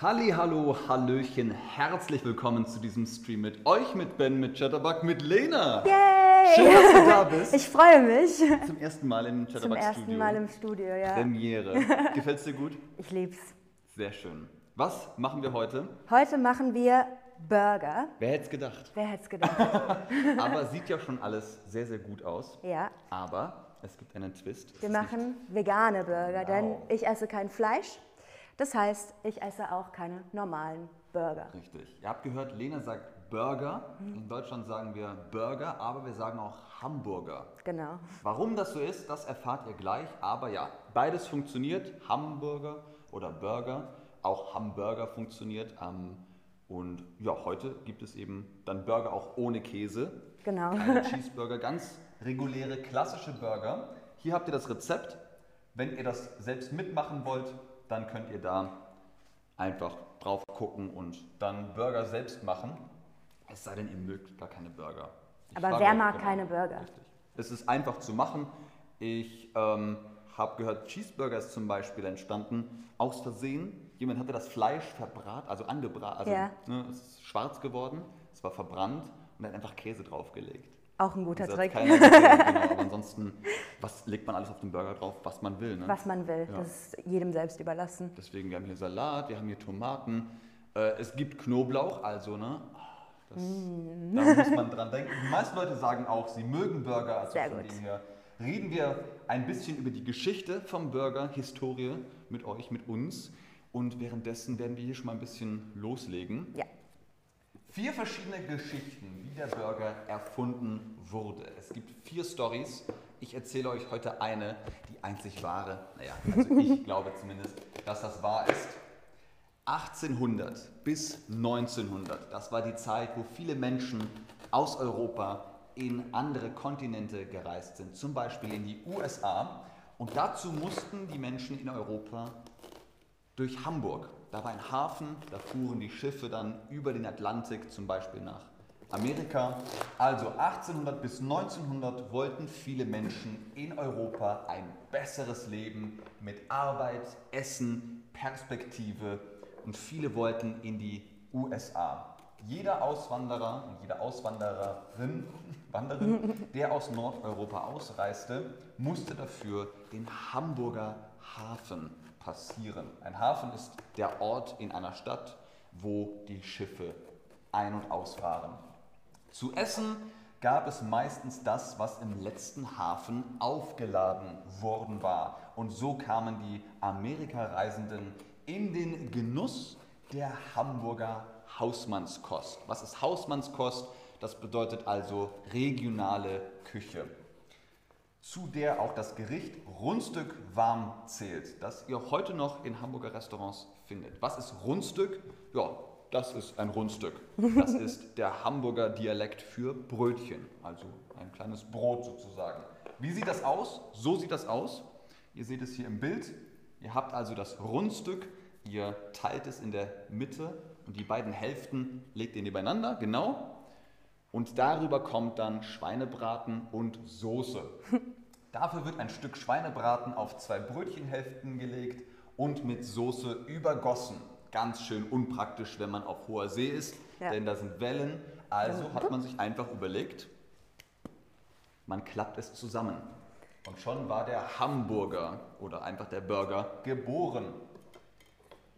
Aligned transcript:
Halli, 0.00 0.30
hallo, 0.30 0.76
hallöchen, 0.86 1.50
herzlich 1.50 2.24
willkommen 2.24 2.66
zu 2.66 2.78
diesem 2.78 3.04
Stream 3.04 3.40
mit 3.40 3.66
euch, 3.66 3.94
mit 3.96 4.16
Ben, 4.16 4.38
mit 4.38 4.56
Chatterbug, 4.56 5.02
mit 5.02 5.22
Lena. 5.22 5.84
Yay! 5.84 6.54
Schön, 6.54 6.72
dass 6.72 6.92
du 6.92 7.10
da 7.10 7.24
bist. 7.36 7.52
Ich 7.54 7.68
freue 7.68 8.00
mich. 8.02 8.36
Zum 8.66 8.78
ersten 8.78 9.08
Mal 9.08 9.26
im 9.26 9.46
Zum 9.46 9.54
Chatterbug 9.54 9.78
ersten 9.78 10.02
Studio. 10.02 10.18
Mal 10.18 10.36
im 10.36 10.48
Studio, 10.48 10.94
ja. 10.94 11.12
Premiere. 11.14 11.74
Gefällt's 12.14 12.44
dir 12.44 12.52
gut? 12.52 12.78
Ich 12.96 13.10
lieb's. 13.10 13.38
Sehr 13.96 14.12
schön. 14.12 14.48
Was 14.76 15.08
machen 15.16 15.42
wir 15.42 15.52
heute? 15.52 15.88
Heute 16.10 16.38
machen 16.38 16.74
wir 16.74 17.06
Burger. 17.48 18.06
Wer 18.20 18.28
hätte 18.30 18.44
es 18.44 18.50
gedacht? 18.50 18.92
Wer 18.94 19.06
hätte 19.06 19.24
es 19.24 19.28
gedacht? 19.28 19.58
Aber 20.38 20.66
sieht 20.66 20.88
ja 20.88 21.00
schon 21.00 21.20
alles 21.20 21.60
sehr, 21.66 21.86
sehr 21.86 21.98
gut 21.98 22.22
aus. 22.24 22.58
ja. 22.62 22.90
Aber 23.10 23.64
es 23.82 23.96
gibt 23.96 24.14
einen 24.14 24.32
Twist. 24.32 24.80
Wir 24.80 24.90
machen 24.90 25.36
vegane 25.48 26.04
Burger, 26.04 26.44
denn 26.44 26.70
Wow. 26.70 26.82
ich 26.88 27.04
esse 27.06 27.26
kein 27.28 27.48
Fleisch. 27.48 27.98
Das 28.58 28.74
heißt, 28.74 29.14
ich 29.22 29.40
esse 29.40 29.70
auch 29.70 29.92
keine 29.92 30.24
normalen 30.32 30.88
Burger. 31.12 31.46
Richtig. 31.54 32.02
Ihr 32.02 32.08
habt 32.08 32.24
gehört, 32.24 32.56
Lena 32.56 32.80
sagt 32.80 33.30
Burger. 33.30 33.96
In 34.00 34.28
Deutschland 34.28 34.66
sagen 34.66 34.96
wir 34.96 35.14
Burger, 35.30 35.78
aber 35.78 36.04
wir 36.04 36.12
sagen 36.12 36.40
auch 36.40 36.56
Hamburger. 36.82 37.46
Genau. 37.62 38.00
Warum 38.24 38.56
das 38.56 38.72
so 38.72 38.80
ist, 38.80 39.08
das 39.08 39.26
erfahrt 39.26 39.68
ihr 39.68 39.74
gleich. 39.74 40.08
Aber 40.20 40.48
ja, 40.48 40.70
beides 40.92 41.28
funktioniert. 41.28 41.94
Hamburger 42.08 42.82
oder 43.12 43.30
Burger. 43.30 43.94
Auch 44.22 44.56
Hamburger 44.56 45.06
funktioniert. 45.06 45.76
Ähm, 45.80 46.16
und 46.66 47.04
ja, 47.20 47.36
heute 47.44 47.76
gibt 47.84 48.02
es 48.02 48.16
eben 48.16 48.60
dann 48.64 48.84
Burger 48.84 49.12
auch 49.12 49.36
ohne 49.36 49.60
Käse. 49.60 50.20
Genau. 50.42 50.70
Keine 50.70 51.02
Cheeseburger, 51.02 51.58
ganz 51.58 52.00
reguläre, 52.22 52.78
klassische 52.78 53.32
Burger. 53.34 53.90
Hier 54.16 54.34
habt 54.34 54.48
ihr 54.48 54.52
das 54.52 54.68
Rezept. 54.68 55.16
Wenn 55.74 55.96
ihr 55.96 56.02
das 56.02 56.36
selbst 56.40 56.72
mitmachen 56.72 57.24
wollt, 57.24 57.54
dann 57.88 58.06
könnt 58.06 58.30
ihr 58.30 58.40
da 58.40 58.70
einfach 59.56 59.96
drauf 60.20 60.42
gucken 60.46 60.90
und 60.90 61.18
dann 61.38 61.74
Burger 61.74 62.04
selbst 62.04 62.42
machen. 62.44 62.76
Es 63.48 63.64
sei 63.64 63.74
denn, 63.74 63.88
ihr 63.88 63.96
mögt 63.96 64.38
gar 64.38 64.48
keine 64.48 64.70
Burger. 64.70 65.10
Ich 65.50 65.64
Aber 65.64 65.78
wer 65.80 65.94
mag 65.94 66.18
keine 66.20 66.46
Burger? 66.46 66.80
Richtig. 66.80 67.04
Es 67.36 67.50
ist 67.50 67.68
einfach 67.68 67.98
zu 68.00 68.12
machen. 68.12 68.46
Ich 68.98 69.50
ähm, 69.54 69.96
habe 70.36 70.56
gehört, 70.56 70.88
Cheeseburger 70.88 71.38
ist 71.38 71.52
zum 71.52 71.66
Beispiel 71.68 72.04
entstanden 72.04 72.88
aus 72.98 73.20
Versehen. 73.20 73.90
Jemand 73.98 74.18
hatte 74.18 74.32
das 74.32 74.48
Fleisch 74.48 74.84
verbraten, 74.84 75.48
also 75.48 75.64
angebraten, 75.64 76.18
also 76.18 76.30
Ja. 76.30 76.50
ne, 76.66 76.84
es 76.90 76.96
ist 76.96 77.24
schwarz 77.24 77.60
geworden, 77.60 78.02
es 78.32 78.42
war 78.44 78.50
verbrannt 78.50 79.10
und 79.38 79.46
hat 79.46 79.54
einfach 79.54 79.74
Käse 79.76 80.04
draufgelegt. 80.04 80.77
Auch 80.98 81.14
ein 81.14 81.24
guter 81.24 81.46
Trick. 81.46 81.72
gesehen, 81.72 82.00
genau, 82.00 82.60
aber 82.60 82.78
ansonsten, 82.80 83.32
was 83.80 84.04
legt 84.06 84.26
man 84.26 84.34
alles 84.36 84.50
auf 84.50 84.58
den 84.60 84.72
Burger 84.72 84.94
drauf, 84.94 85.14
was 85.22 85.40
man 85.42 85.60
will. 85.60 85.76
Ne? 85.76 85.86
Was 85.86 86.04
man 86.06 86.26
will. 86.26 86.46
Ja. 86.50 86.58
Das 86.58 86.66
ist 86.94 86.96
jedem 87.06 87.32
selbst 87.32 87.60
überlassen. 87.60 88.10
Deswegen, 88.16 88.50
wir 88.50 88.56
haben 88.56 88.64
hier 88.66 88.76
Salat, 88.76 89.28
wir 89.28 89.36
haben 89.38 89.46
hier 89.46 89.58
Tomaten, 89.58 90.28
äh, 90.74 90.98
es 90.98 91.14
gibt 91.14 91.38
Knoblauch, 91.38 92.02
also 92.02 92.36
ne, 92.36 92.60
das, 93.30 93.42
Mm. 93.42 94.16
da 94.16 94.22
muss 94.34 94.50
man 94.50 94.70
dran 94.70 94.90
denken. 94.90 95.10
Die 95.24 95.30
meisten 95.30 95.54
Leute 95.56 95.76
sagen 95.76 96.06
auch, 96.06 96.28
sie 96.28 96.42
mögen 96.44 96.82
Burger, 96.82 97.20
also 97.20 97.32
Sehr 97.32 97.48
von 97.50 97.60
gut. 97.62 97.70
dem 97.70 97.78
her 97.80 98.00
reden 98.40 98.70
wir 98.70 98.98
ein 99.28 99.46
bisschen 99.46 99.76
über 99.76 99.90
die 99.90 100.02
Geschichte 100.02 100.60
vom 100.62 100.90
Burger, 100.90 101.28
Historie 101.32 101.94
mit 102.30 102.44
euch, 102.44 102.70
mit 102.70 102.88
uns. 102.88 103.32
Und 103.70 104.00
währenddessen 104.00 104.58
werden 104.58 104.76
wir 104.76 104.84
hier 104.84 104.94
schon 104.94 105.06
mal 105.06 105.12
ein 105.12 105.18
bisschen 105.20 105.70
loslegen. 105.74 106.46
Ja. 106.54 106.64
Vier 107.70 107.92
verschiedene 107.92 108.42
Geschichten, 108.44 109.24
wie 109.24 109.34
der 109.34 109.46
Burger 109.46 109.94
erfunden 110.06 110.98
wurde. 111.04 111.44
Es 111.58 111.68
gibt 111.68 112.08
vier 112.08 112.24
Stories. 112.24 112.84
Ich 113.20 113.34
erzähle 113.34 113.68
euch 113.68 113.90
heute 113.90 114.22
eine, 114.22 114.56
die 114.88 115.04
einzig 115.04 115.42
wahre. 115.42 115.86
Naja, 115.98 116.14
also 116.34 116.56
ich 116.56 116.84
glaube 116.84 117.12
zumindest, 117.20 117.54
dass 117.84 118.00
das 118.00 118.22
wahr 118.22 118.48
ist. 118.48 118.68
1800 119.66 120.82
bis 120.82 121.28
1900, 121.28 122.32
das 122.32 122.50
war 122.50 122.62
die 122.62 122.74
Zeit, 122.74 123.10
wo 123.16 123.24
viele 123.34 123.54
Menschen 123.54 124.08
aus 124.50 124.78
Europa 124.78 125.44
in 125.74 126.02
andere 126.12 126.50
Kontinente 126.50 127.26
gereist 127.26 127.76
sind, 127.76 127.94
zum 127.96 128.14
Beispiel 128.14 128.54
in 128.54 128.64
die 128.64 128.82
USA. 128.86 129.62
Und 129.98 130.16
dazu 130.16 130.52
mussten 130.52 131.06
die 131.08 131.18
Menschen 131.18 131.60
in 131.60 131.68
Europa 131.68 132.32
durch 133.36 133.62
Hamburg. 133.66 134.08
Da 134.30 134.44
war 134.44 134.50
ein 134.50 134.70
Hafen, 134.70 135.16
da 135.30 135.38
fuhren 135.38 135.80
die 135.80 135.88
Schiffe 135.88 136.28
dann 136.28 136.60
über 136.68 136.92
den 136.92 137.06
Atlantik, 137.06 137.72
zum 137.72 137.86
Beispiel 137.86 138.20
nach 138.20 138.42
Amerika. 138.90 139.56
Also 139.96 140.28
1800 140.28 141.00
bis 141.00 141.20
1900 141.20 142.12
wollten 142.12 142.46
viele 142.46 142.84
Menschen 142.84 143.50
in 143.54 143.78
Europa 143.78 144.44
ein 144.48 144.64
besseres 144.90 145.46
Leben 145.48 145.98
mit 146.20 146.50
Arbeit, 146.50 147.16
Essen, 147.30 148.02
Perspektive 148.12 149.18
und 149.64 149.76
viele 149.76 150.14
wollten 150.14 150.60
in 150.62 150.78
die 150.78 151.02
USA. 151.32 152.14
Jeder 152.46 152.82
Auswanderer 152.82 153.64
und 153.68 153.80
jede 153.80 153.98
Auswandererin, 153.98 155.26
Wanderin, 155.72 156.48
der 156.54 156.72
aus 156.72 156.90
Nordeuropa 156.90 157.64
ausreiste, 157.64 158.54
musste 158.76 159.14
dafür 159.14 159.68
den 159.92 160.06
Hamburger 160.32 160.96
Hafen 161.36 161.90
passieren. 162.28 162.90
Ein 163.00 163.18
Hafen 163.18 163.54
ist 163.54 163.72
der 163.96 164.20
Ort 164.20 164.56
in 164.58 164.70
einer 164.70 164.92
Stadt, 164.92 165.38
wo 165.72 166.10
die 166.28 166.42
Schiffe 166.42 166.94
ein- 167.52 167.72
und 167.72 167.90
ausfahren. 167.90 168.50
Zu 169.30 169.54
essen 169.54 169.96
gab 170.42 170.66
es 170.66 170.82
meistens 170.82 171.42
das, 171.42 171.78
was 171.78 172.00
im 172.00 172.20
letzten 172.20 172.76
Hafen 172.76 173.24
aufgeladen 173.38 174.36
worden 174.60 175.02
war. 175.02 175.38
Und 175.56 175.70
so 175.70 175.94
kamen 175.94 176.38
die 176.40 176.62
Amerikareisenden 176.82 178.12
in 178.44 178.74
den 178.74 179.10
Genuss 179.10 179.78
der 180.12 180.30
Hamburger 180.54 181.24
Hausmannskost. 181.58 182.58
Was 182.66 182.82
ist 182.82 183.00
Hausmannskost? 183.00 183.88
Das 184.20 184.38
bedeutet 184.38 184.86
also 184.86 185.30
regionale 185.54 186.42
Küche 186.64 187.06
zu 188.28 188.46
der 188.46 188.82
auch 188.82 188.92
das 188.92 189.14
Gericht 189.14 189.54
Rundstück 189.80 190.34
warm 190.52 190.92
zählt, 191.06 191.62
das 191.62 191.86
ihr 191.88 192.10
heute 192.10 192.34
noch 192.34 192.62
in 192.62 192.82
Hamburger 192.82 193.14
Restaurants 193.14 193.66
findet. 193.86 194.20
Was 194.20 194.36
ist 194.36 194.54
Rundstück? 194.66 195.22
Ja, 195.54 195.70
das 196.10 196.34
ist 196.34 196.58
ein 196.58 196.68
Rundstück. 196.68 197.18
Das 197.56 197.72
ist 197.74 198.18
der 198.18 198.44
Hamburger 198.44 198.90
Dialekt 198.90 199.40
für 199.40 199.72
Brötchen, 199.72 200.44
also 200.62 200.84
ein 201.18 201.32
kleines 201.32 201.64
Brot 201.64 202.04
sozusagen. 202.04 202.62
Wie 202.98 203.12
sieht 203.12 203.26
das 203.26 203.42
aus? 203.42 203.80
So 203.94 204.16
sieht 204.16 204.30
das 204.30 204.46
aus. 204.46 204.84
Ihr 205.34 205.46
seht 205.46 205.62
es 205.62 205.72
hier 205.72 205.86
im 205.86 205.98
Bild. 205.98 206.34
Ihr 206.82 206.92
habt 206.92 207.14
also 207.14 207.34
das 207.34 207.58
Rundstück, 207.58 208.28
ihr 208.62 208.94
teilt 209.14 209.46
es 209.46 209.58
in 209.58 209.72
der 209.72 209.90
Mitte 210.10 210.62
und 210.86 210.98
die 210.98 211.04
beiden 211.04 211.32
Hälften 211.32 212.04
legt 212.12 212.36
ihr 212.36 212.42
nebeneinander, 212.42 212.94
genau. 212.96 213.54
Und 214.32 214.58
darüber 214.58 215.02
kommt 215.02 215.38
dann 215.38 215.62
Schweinebraten 215.62 216.68
und 216.72 216.98
Soße. 217.06 217.62
Dafür 218.58 218.84
wird 218.84 218.98
ein 218.98 219.08
Stück 219.08 219.36
Schweinebraten 219.36 220.14
auf 220.14 220.36
zwei 220.38 220.58
Brötchenhälften 220.58 221.60
gelegt 221.60 222.02
und 222.36 222.64
mit 222.64 222.84
Soße 222.84 223.30
übergossen. 223.46 224.20
Ganz 224.50 224.82
schön 224.82 225.04
unpraktisch, 225.04 225.78
wenn 225.78 225.90
man 225.90 226.02
auf 226.02 226.26
hoher 226.26 226.48
See 226.48 226.66
ist, 226.66 226.96
Ja. 227.20 227.30
denn 227.30 227.46
da 227.46 227.54
sind 227.54 227.78
Wellen. 227.78 228.20
Also 228.50 228.92
hat 228.94 229.12
man 229.12 229.22
sich 229.22 229.38
einfach 229.38 229.70
überlegt, 229.70 230.26
man 231.86 232.02
klappt 232.02 232.36
es 232.38 232.52
zusammen. 232.54 232.96
Und 233.68 233.78
schon 233.78 234.08
war 234.08 234.24
der 234.24 234.58
Hamburger 234.58 235.38
oder 235.60 235.82
einfach 235.82 236.08
der 236.08 236.20
Burger 236.20 236.80
geboren. 236.82 237.54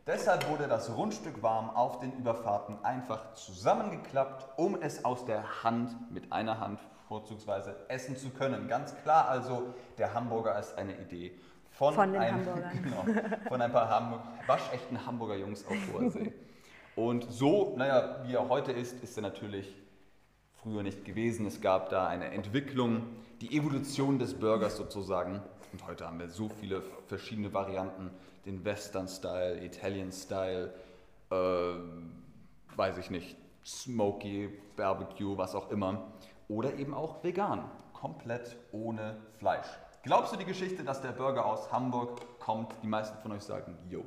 Deshalb 0.06 0.46
wurde 0.50 0.68
das 0.68 0.94
Rundstück 0.94 1.42
warm 1.42 1.70
auf 1.70 2.00
den 2.00 2.12
Überfahrten 2.18 2.84
einfach 2.84 3.32
zusammengeklappt, 3.32 4.58
um 4.58 4.74
es 4.82 5.06
aus 5.06 5.24
der 5.24 5.62
Hand 5.64 6.10
mit 6.12 6.32
einer 6.32 6.60
Hand 6.60 6.80
vorzugsweise 7.10 7.74
essen 7.88 8.16
zu 8.16 8.30
können. 8.30 8.68
Ganz 8.68 8.94
klar 9.02 9.28
also, 9.28 9.74
der 9.98 10.14
Hamburger 10.14 10.56
ist 10.60 10.78
eine 10.78 10.96
Idee 10.96 11.32
von, 11.72 11.92
Von 11.92 12.12
den 12.12 12.22
ein, 12.22 12.34
Hamburgern. 12.34 12.82
genau, 12.84 13.04
von 13.48 13.60
ein 13.60 13.72
paar 13.72 13.90
Hamburg, 13.90 14.20
waschechten 14.46 15.04
Hamburger 15.04 15.34
Jungs 15.36 15.66
auf 15.66 15.74
hoher 15.92 16.08
See. 16.10 16.32
Und 16.94 17.24
so, 17.28 17.74
naja, 17.76 18.22
wie 18.24 18.34
er 18.34 18.48
heute 18.48 18.70
ist, 18.70 19.02
ist 19.02 19.16
er 19.18 19.22
natürlich 19.22 19.74
früher 20.62 20.84
nicht 20.84 21.04
gewesen. 21.04 21.46
Es 21.46 21.60
gab 21.60 21.88
da 21.88 22.06
eine 22.06 22.30
Entwicklung, 22.30 23.02
die 23.40 23.56
Evolution 23.56 24.20
des 24.20 24.34
Burgers 24.34 24.76
sozusagen. 24.76 25.42
Und 25.72 25.86
heute 25.88 26.06
haben 26.06 26.20
wir 26.20 26.28
so 26.28 26.48
viele 26.48 26.82
verschiedene 27.08 27.52
Varianten. 27.52 28.12
Den 28.46 28.64
Western-Style, 28.64 29.64
Italian-Style, 29.64 30.72
äh, 31.30 31.34
weiß 32.76 32.98
ich 32.98 33.10
nicht, 33.10 33.36
Smoky, 33.66 34.48
Barbecue, 34.76 35.36
was 35.36 35.56
auch 35.56 35.70
immer. 35.70 36.12
Oder 36.50 36.74
eben 36.74 36.92
auch 36.94 37.22
vegan, 37.22 37.70
komplett 37.92 38.56
ohne 38.72 39.16
Fleisch. 39.38 39.68
Glaubst 40.02 40.32
du 40.32 40.36
die 40.36 40.44
Geschichte, 40.44 40.82
dass 40.82 41.00
der 41.00 41.12
Burger 41.12 41.46
aus 41.46 41.70
Hamburg 41.70 42.20
kommt? 42.40 42.74
Die 42.82 42.88
meisten 42.88 43.16
von 43.22 43.30
euch 43.32 43.42
sagen, 43.42 43.78
yo. 43.88 44.04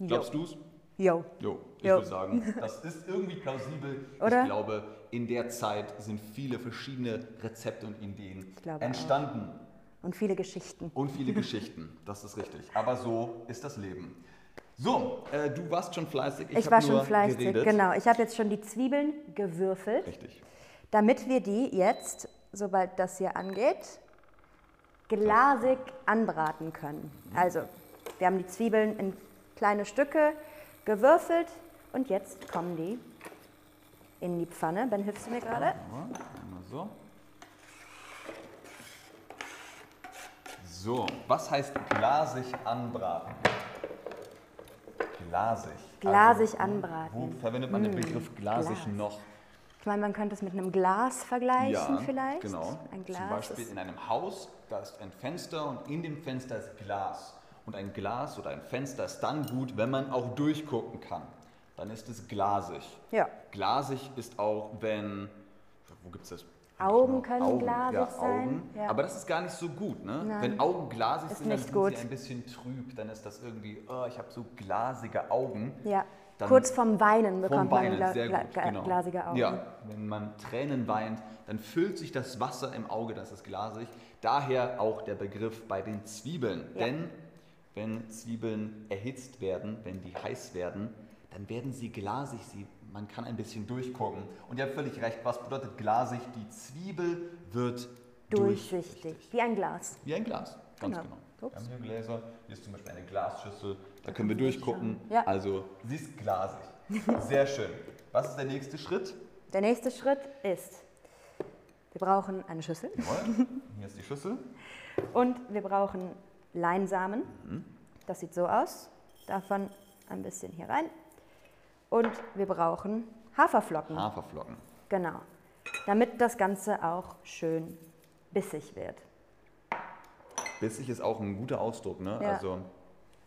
Glaubst 0.00 0.32
du 0.32 0.44
es? 0.44 0.56
Yo. 0.96 1.22
Jo, 1.40 1.58
ich 1.78 1.84
Jo. 1.84 1.96
würde 1.96 2.06
sagen, 2.06 2.54
das 2.58 2.82
ist 2.82 3.06
irgendwie 3.06 3.36
plausibel. 3.36 4.06
Oder? 4.20 4.40
Ich 4.40 4.46
glaube, 4.46 4.84
in 5.10 5.26
der 5.26 5.50
Zeit 5.50 6.00
sind 6.02 6.18
viele 6.18 6.58
verschiedene 6.58 7.28
Rezepte 7.42 7.86
und 7.86 8.00
Ideen 8.02 8.54
Ich 8.58 8.66
entstanden 8.66 9.50
Und 10.00 10.16
viele 10.16 10.34
Geschichten. 10.34 10.90
und 10.94 11.10
viele 11.10 11.32
Geschichten. 11.42 11.98
Das 12.06 12.24
ist 12.24 12.38
richtig. 12.38 12.70
Aber 12.72 12.96
so 12.96 13.44
ist 13.48 13.62
das 13.64 13.76
Leben. 13.76 14.24
So, 14.78 15.24
äh, 15.32 15.50
du 15.50 15.70
warst 15.70 15.94
schon 15.94 16.06
fleißig. 16.06 16.46
Ich, 16.50 16.64
hab 16.64 16.72
war 16.72 16.80
schon 16.82 17.04
fleißig, 17.04 17.38
geredet. 17.38 17.64
genau. 17.64 17.92
Ich 17.92 18.06
habe 18.06 18.22
jetzt 18.22 18.34
schon 18.36 18.48
die 18.48 18.60
Zwiebeln 18.62 19.12
gewürfelt, 19.34 20.06
Richtig. 20.06 20.42
Damit 20.90 21.28
wir 21.28 21.40
die 21.40 21.74
jetzt, 21.76 22.28
sobald 22.52 22.98
das 22.98 23.18
hier 23.18 23.36
angeht, 23.36 23.98
glasig 25.08 25.78
anbraten 26.06 26.72
können. 26.72 27.10
Also, 27.34 27.62
wir 28.18 28.26
haben 28.26 28.38
die 28.38 28.46
Zwiebeln 28.46 28.98
in 28.98 29.16
kleine 29.56 29.84
Stücke 29.84 30.32
gewürfelt 30.84 31.48
und 31.92 32.08
jetzt 32.08 32.50
kommen 32.50 32.76
die 32.76 32.98
in 34.20 34.38
die 34.38 34.46
Pfanne. 34.46 34.86
Ben, 34.86 35.02
hilfst 35.02 35.26
du 35.26 35.30
mir 35.30 35.40
gerade? 35.40 35.66
Ja, 35.66 35.74
so. 36.70 36.88
So, 40.64 41.06
was 41.26 41.50
heißt 41.50 41.72
glasig 41.90 42.46
anbraten? 42.64 43.34
Glasig. 45.28 45.72
Glasig 46.00 46.52
wo- 46.54 46.58
anbraten. 46.62 47.10
Wo 47.34 47.40
verwendet 47.40 47.70
man 47.72 47.82
den 47.82 47.94
Begriff 47.94 48.34
glasig 48.36 48.76
Glas. 48.84 48.86
noch? 48.96 49.18
Ich 49.86 49.88
meine, 49.88 50.02
man 50.02 50.12
könnte 50.12 50.34
es 50.34 50.42
mit 50.42 50.52
einem 50.52 50.72
Glas 50.72 51.22
vergleichen 51.22 52.00
vielleicht. 52.04 52.40
genau. 52.40 52.76
Ein 52.90 53.04
Zum 53.04 53.04
Glas 53.04 53.30
Beispiel 53.30 53.64
ist 53.66 53.70
in 53.70 53.78
einem 53.78 54.08
Haus, 54.08 54.48
da 54.68 54.80
ist 54.80 55.00
ein 55.00 55.12
Fenster 55.12 55.68
und 55.68 55.88
in 55.88 56.02
dem 56.02 56.16
Fenster 56.24 56.58
ist 56.58 56.76
Glas. 56.78 57.38
Und 57.66 57.76
ein 57.76 57.92
Glas 57.92 58.36
oder 58.36 58.50
ein 58.50 58.62
Fenster 58.62 59.04
ist 59.04 59.20
dann 59.20 59.46
gut, 59.46 59.76
wenn 59.76 59.90
man 59.90 60.10
auch 60.10 60.34
durchgucken 60.34 60.98
kann. 60.98 61.22
Dann 61.76 61.90
ist 61.90 62.08
es 62.08 62.26
glasig. 62.26 62.82
Ja. 63.12 63.28
Glasig 63.52 64.10
ist 64.16 64.40
auch, 64.40 64.72
wenn, 64.80 65.28
wo 66.02 66.10
gibt 66.10 66.24
es 66.24 66.30
das? 66.30 66.44
Augen 66.80 67.22
können 67.22 67.42
Augen, 67.42 67.58
glasig 67.60 67.94
ja, 67.94 68.06
sein, 68.10 68.48
Augen. 68.48 68.70
ja. 68.74 68.90
Aber 68.90 69.04
das 69.04 69.16
ist 69.16 69.26
gar 69.28 69.42
nicht 69.42 69.54
so 69.54 69.68
gut. 69.68 70.04
Ne? 70.04 70.24
Nein. 70.26 70.42
Wenn 70.42 70.58
Augen 70.58 70.88
glasig 70.88 71.30
Ist 71.30 71.38
sind, 71.38 71.50
dann 71.50 71.58
sind 71.60 71.72
gut. 71.72 71.96
sie 71.96 72.02
ein 72.02 72.10
bisschen 72.10 72.44
trüb. 72.44 72.96
Dann 72.96 73.08
ist 73.08 73.24
das 73.24 73.40
irgendwie, 73.40 73.78
oh, 73.88 74.06
ich 74.08 74.18
habe 74.18 74.32
so 74.32 74.46
glasige 74.56 75.30
Augen. 75.30 75.72
Ja. 75.84 76.04
Dann 76.38 76.48
Kurz 76.48 76.70
vorm 76.70 77.00
Weinen 77.00 77.40
vom 77.40 77.42
bekommt 77.42 77.70
man 77.70 77.84
Weinen, 77.84 78.12
sehr 78.12 78.28
gla 78.28 78.42
gut, 78.42 78.52
genau. 78.52 78.82
glasige 78.82 79.26
Augen. 79.26 79.36
Ja, 79.38 79.66
wenn 79.86 80.06
man 80.06 80.36
Tränen 80.36 80.86
weint, 80.86 81.22
dann 81.46 81.58
füllt 81.58 81.96
sich 81.96 82.12
das 82.12 82.40
Wasser 82.40 82.74
im 82.74 82.90
Auge, 82.90 83.14
das 83.14 83.32
ist 83.32 83.42
glasig. 83.44 83.88
Daher 84.20 84.80
auch 84.80 85.02
der 85.02 85.14
Begriff 85.14 85.66
bei 85.66 85.80
den 85.80 86.04
Zwiebeln. 86.04 86.64
Ja. 86.74 86.84
Denn 86.86 87.08
wenn 87.74 88.10
Zwiebeln 88.10 88.86
erhitzt 88.90 89.40
werden, 89.40 89.78
wenn 89.84 90.02
die 90.02 90.14
heiß 90.14 90.54
werden, 90.54 90.92
dann 91.30 91.48
werden 91.48 91.72
sie 91.72 91.90
glasig. 91.90 92.40
Sie, 92.44 92.66
man 92.92 93.08
kann 93.08 93.24
ein 93.24 93.36
bisschen 93.36 93.66
durchgucken. 93.66 94.22
Und 94.48 94.58
ihr 94.58 94.64
habt 94.64 94.74
völlig 94.74 95.00
recht, 95.00 95.20
was 95.22 95.42
bedeutet 95.42 95.78
glasig? 95.78 96.20
Die 96.34 96.48
Zwiebel 96.50 97.30
wird 97.52 97.88
Durchsichtig, 98.30 99.16
wie 99.30 99.40
ein 99.40 99.54
Glas. 99.54 99.96
Wie 100.04 100.14
ein 100.14 100.24
Glas, 100.24 100.58
ganz 100.80 100.96
Genau. 100.96 101.02
genau. 101.02 101.16
Ups. 101.46 101.68
Wir 101.68 101.74
haben 101.74 101.82
hier 101.84 101.92
Gläser, 101.92 102.22
hier 102.46 102.52
ist 102.54 102.64
zum 102.64 102.72
Beispiel 102.72 102.92
eine 102.92 103.02
Glasschüssel, 103.02 103.76
da 104.04 104.12
können 104.12 104.28
wir 104.28 104.36
durchgucken. 104.36 105.00
Ja. 105.08 105.24
Also, 105.26 105.64
sie 105.84 105.96
ist 105.96 106.16
glasig. 106.18 106.58
Sehr 107.20 107.46
schön. 107.46 107.70
Was 108.12 108.30
ist 108.30 108.36
der 108.36 108.44
nächste 108.46 108.78
Schritt? 108.78 109.14
Der 109.52 109.60
nächste 109.60 109.90
Schritt 109.90 110.20
ist, 110.42 110.82
wir 111.92 112.00
brauchen 112.00 112.44
eine 112.48 112.62
Schüssel 112.62 112.90
Jawohl. 112.96 113.46
Hier 113.78 113.86
ist 113.86 113.98
die 113.98 114.02
Schüssel. 114.02 114.36
und 115.12 115.36
wir 115.48 115.62
brauchen 115.62 116.10
Leinsamen. 116.52 117.22
Mhm. 117.44 117.64
Das 118.06 118.20
sieht 118.20 118.34
so 118.34 118.46
aus. 118.46 118.90
Davon 119.26 119.70
ein 120.08 120.22
bisschen 120.22 120.52
hier 120.52 120.68
rein. 120.68 120.86
Und 121.90 122.10
wir 122.34 122.46
brauchen 122.46 123.04
Haferflocken. 123.36 123.98
Haferflocken. 123.98 124.56
Genau. 124.88 125.20
Damit 125.86 126.20
das 126.20 126.36
Ganze 126.36 126.82
auch 126.84 127.16
schön 127.24 127.76
bissig 128.30 128.74
wird. 128.76 128.96
Bissig 130.60 130.88
ist 130.88 131.00
auch 131.00 131.20
ein 131.20 131.36
guter 131.36 131.60
Ausdruck, 131.60 132.00
ne? 132.00 132.18
Ja. 132.22 132.32
Also 132.34 132.58